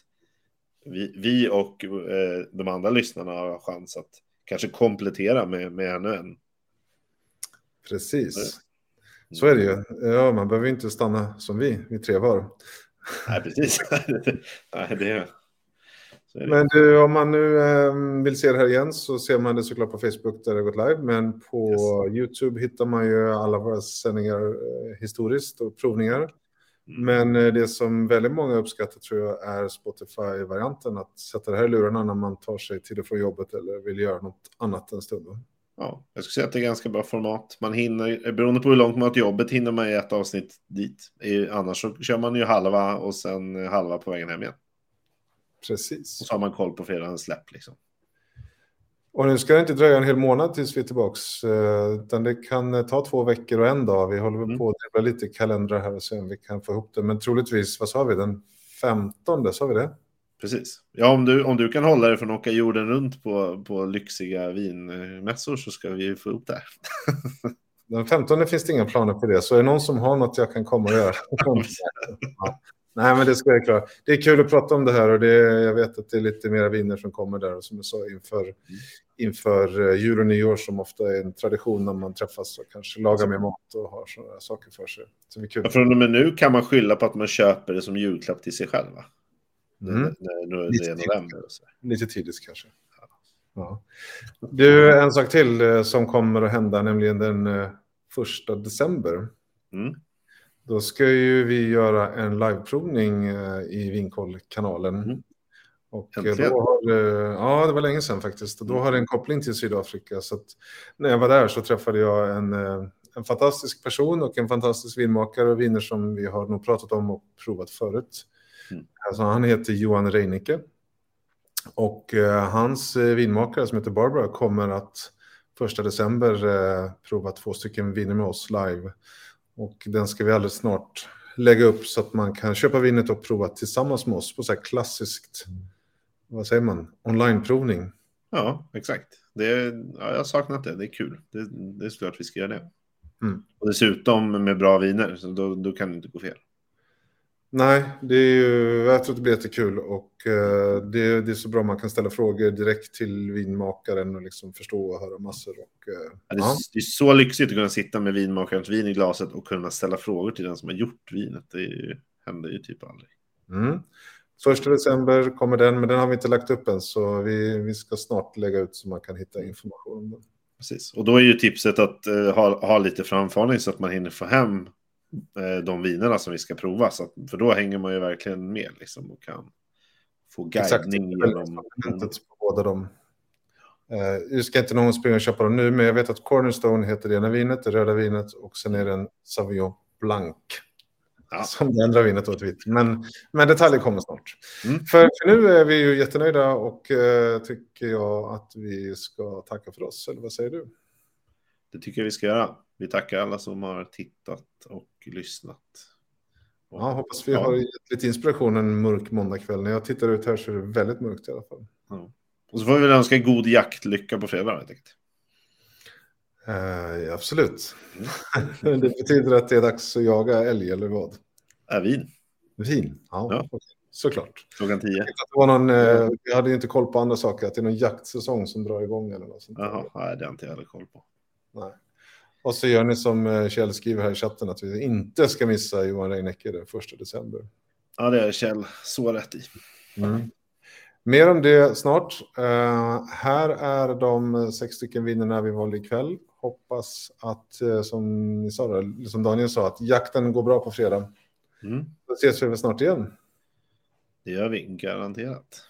[0.85, 4.11] vi, vi och eh, de andra lyssnarna har chans att
[4.45, 6.37] kanske komplettera med, med ännu en.
[7.89, 8.61] Precis.
[9.35, 9.83] Så är det ju.
[10.09, 12.51] Ja, man behöver inte stanna som vi, vi tre var.
[13.29, 13.79] Nej, precis.
[14.75, 15.31] Nej, det, är.
[16.35, 19.63] Men du, om man nu eh, vill se det här igen så ser man det
[19.63, 21.03] såklart på Facebook där det har gått live.
[21.03, 26.31] Men på YouTube hittar man ju alla våra sändningar eh, historiskt och provningar.
[26.89, 27.05] Mm.
[27.05, 30.99] Men eh, det som väldigt många uppskattar tror jag är Spotify-varianten.
[30.99, 33.85] Att sätta det här i lurarna när man tar sig till och från jobbet eller
[33.85, 35.29] vill göra något annat en stund.
[35.81, 37.57] Ja, jag skulle säga att det är ganska bra format.
[37.61, 40.57] Man hinner, beroende på hur långt man har till jobbet, hinner man i ett avsnitt
[40.67, 41.13] dit.
[41.51, 44.55] Annars så kör man ju halva och sen halva på vägen hem igen.
[45.67, 46.21] Precis.
[46.21, 47.75] Och så har man koll på fredagens släpp liksom.
[49.13, 51.45] Och nu ska det inte dröja en hel månad tills vi är tillbaks.
[51.45, 54.09] eh, Utan det kan eh, ta två veckor och en dag.
[54.09, 54.59] Vi håller Mm.
[54.59, 57.03] på att dribbla lite kalendrar här och se om vi kan få ihop det.
[57.03, 58.43] Men troligtvis, vad sa vi, den
[58.81, 59.91] 15, sa vi det?
[60.41, 60.81] Precis.
[60.93, 63.87] Ja, om du, om du kan hålla dig från att åka jorden runt på, på
[63.87, 66.65] lyxiga vinmässor så ska vi få ihop det här.
[67.89, 70.39] Den 15 finns det inga planer på det, så är det någon som har något
[70.39, 71.15] jag kan komma och göra?
[72.37, 72.61] ja.
[72.99, 73.85] Nej, men det ska jag klara.
[74.05, 76.21] Det är kul att prata om det här och det, jag vet att det är
[76.21, 78.55] lite mera viner som kommer där och som jag sa inför,
[79.19, 83.01] inför eh, jul och nyår som ofta är en tradition när man träffas och kanske
[83.01, 85.05] lagar mer mat och har sådana saker för sig.
[85.35, 85.63] Det är kul.
[85.65, 88.43] Ja, Från och med nu kan man skylla på att man köper det som julklapp
[88.43, 88.95] till sig själv.
[88.95, 89.05] Va?
[89.81, 90.03] Mm.
[90.03, 91.43] När, när det är november.
[91.81, 92.69] Lite tidigt kanske.
[93.55, 93.83] Ja.
[94.41, 97.71] Du, en sak till eh, som kommer att hända, nämligen den eh,
[98.15, 99.29] första december.
[99.73, 99.95] Mm.
[100.63, 104.95] Då ska ju vi göra en liveprovning eh, i Vinkoll-kanalen.
[105.03, 105.23] Mm.
[105.91, 106.51] Och Äntligen.
[106.51, 108.61] då har, det- ja, det var länge sedan faktiskt.
[108.61, 110.21] Och då har det en koppling till Sydafrika.
[110.21, 110.39] Så
[110.97, 112.53] när jag var där så träffade jag en,
[113.17, 117.11] en fantastisk person och en fantastisk vinmakare och viner som vi har nog pratat om
[117.11, 118.27] och provat förut.
[118.71, 118.87] Mm.
[119.09, 120.61] Alltså, han heter Johan Reinicke.
[121.75, 125.13] Och eh, hans eh, vinmakare som heter Barbara kommer att
[125.59, 128.93] första december eh, prova två stycken viner med oss live.
[129.57, 133.25] Och den ska vi alldeles snart lägga upp så att man kan köpa vinet och
[133.25, 135.47] prova tillsammans med oss på så här klassiskt,
[136.27, 137.93] vad säger man, onlineprovning.
[138.31, 139.07] Ja, exakt.
[139.35, 140.77] Det ja, jag har saknat det.
[140.77, 141.21] Det är kul.
[141.31, 142.71] Det, det är klart vi ska göra det.
[143.23, 143.43] Mm.
[143.59, 146.39] Och dessutom med bra viner, så då, då kan det inte gå fel.
[147.51, 151.35] Nej, det är ju, jag tror att det blir jättekul och eh, det, det är
[151.35, 155.55] så bra man kan ställa frågor direkt till vinmakaren och liksom förstå och höra massor.
[155.59, 156.57] Och, eh, Ja, Det är, ja.
[156.73, 159.97] det är så lyxigt att kunna sitta med vinmakarens vin i glaset och kunna ställa
[159.97, 161.45] frågor till den som har gjort vinet.
[161.53, 161.97] Det ju,
[162.27, 163.09] händer ju typ aldrig.
[163.51, 163.79] Mm.
[164.45, 167.75] Första december kommer den, men den har vi inte lagt upp än så vi, vi
[167.75, 170.21] ska snart lägga ut så man kan hitta information om den.
[170.59, 170.95] Precis.
[170.95, 174.11] Och då är ju tipset att eh, ha, ha lite framförhållning så att man hinner
[174.11, 174.69] få hem
[175.65, 176.91] de vinerna som vi ska prova.
[176.91, 179.51] Så att, för då hänger man ju verkligen med liksom, och kan
[180.33, 181.47] få Exakt, guidning genom...
[181.47, 182.89] sortimentet på båda dem.
[183.91, 186.87] Eh, nu ska inte någon springa och köpa dem nu, men jag vet att Cornerstone
[186.87, 190.37] heter det ena vinet, det röda vinet, och sen är det en Sauvignon Blanc.
[191.31, 191.43] Ja.
[191.43, 192.67] Som det andra vinet åt vitt.
[192.67, 194.35] Men, men detaljer kommer snart.
[194.65, 194.85] Mm.
[194.85, 199.73] För, för nu är vi ju jättenöjda och eh, tycker jag att vi ska tacka
[199.73, 200.67] för oss, eller vad säger du?
[201.73, 202.57] Det tycker jag vi ska göra.
[202.79, 205.61] Vi tackar alla som har tittat och lyssnat.
[206.71, 207.45] Och, Ja, hoppas vi Ja.
[207.45, 209.63] har gett lite inspiration en mörk måndagkväll.
[209.63, 211.67] När jag tittar ut här så är det väldigt mörkt i alla fall.
[211.89, 212.11] ja.
[212.53, 214.57] och så får vi väl önska god jaktlycka på fredag.
[214.57, 214.95] helt enkelt.
[216.47, 217.75] Eh, absolut.
[218.63, 221.17] det betyder att det är dags att jaga älg eller vad?
[221.67, 222.09] Är vin
[222.57, 222.99] Vin?
[223.11, 223.59] Ja, Ja.
[223.91, 224.47] såklart.
[224.57, 225.05] klockan tio.
[225.37, 228.47] Någon, eh, jag hade ju inte koll på andra saker, att det är någon jaktsäsong
[228.47, 229.59] som drar igång eller något sånt.
[229.59, 231.05] Jaha, nej, det har inte jag heller koll på.
[231.53, 231.73] Nej.
[232.43, 235.47] Och så gör ni som eh, Kjell skriver här i chatten, att vi inte ska
[235.47, 237.41] missa Johan Reinicke den första december.
[237.97, 239.43] Ja, det är Kjell så rätt i.
[239.97, 240.31] Mm.
[241.03, 242.15] Mer om det snart.
[242.39, 246.19] Eh, här är de sex stycken vinnarna vi valde ikväll.
[246.37, 251.13] Hoppas att, eh, som, ni sa, som Daniel sa, att jakten går bra på fredag.
[251.63, 251.85] Mm.
[252.09, 253.13] Då ses vi väl snart igen.
[254.25, 255.63] Det gör vi garanterat.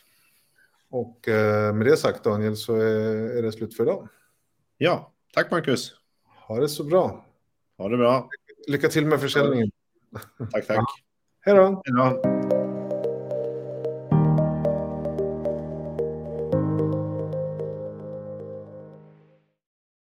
[0.91, 4.09] Och eh, med det sagt Daniel så är, är det slut för idag.
[4.79, 5.98] Ja, tack Marcus.
[6.49, 7.25] Ha det så bra.
[7.79, 8.29] Ha det bra.
[8.67, 9.71] Lycka till med försäljningen.
[10.53, 10.85] Tack, tack.
[11.41, 11.83] Hej då.
[11.85, 12.38] Hej då.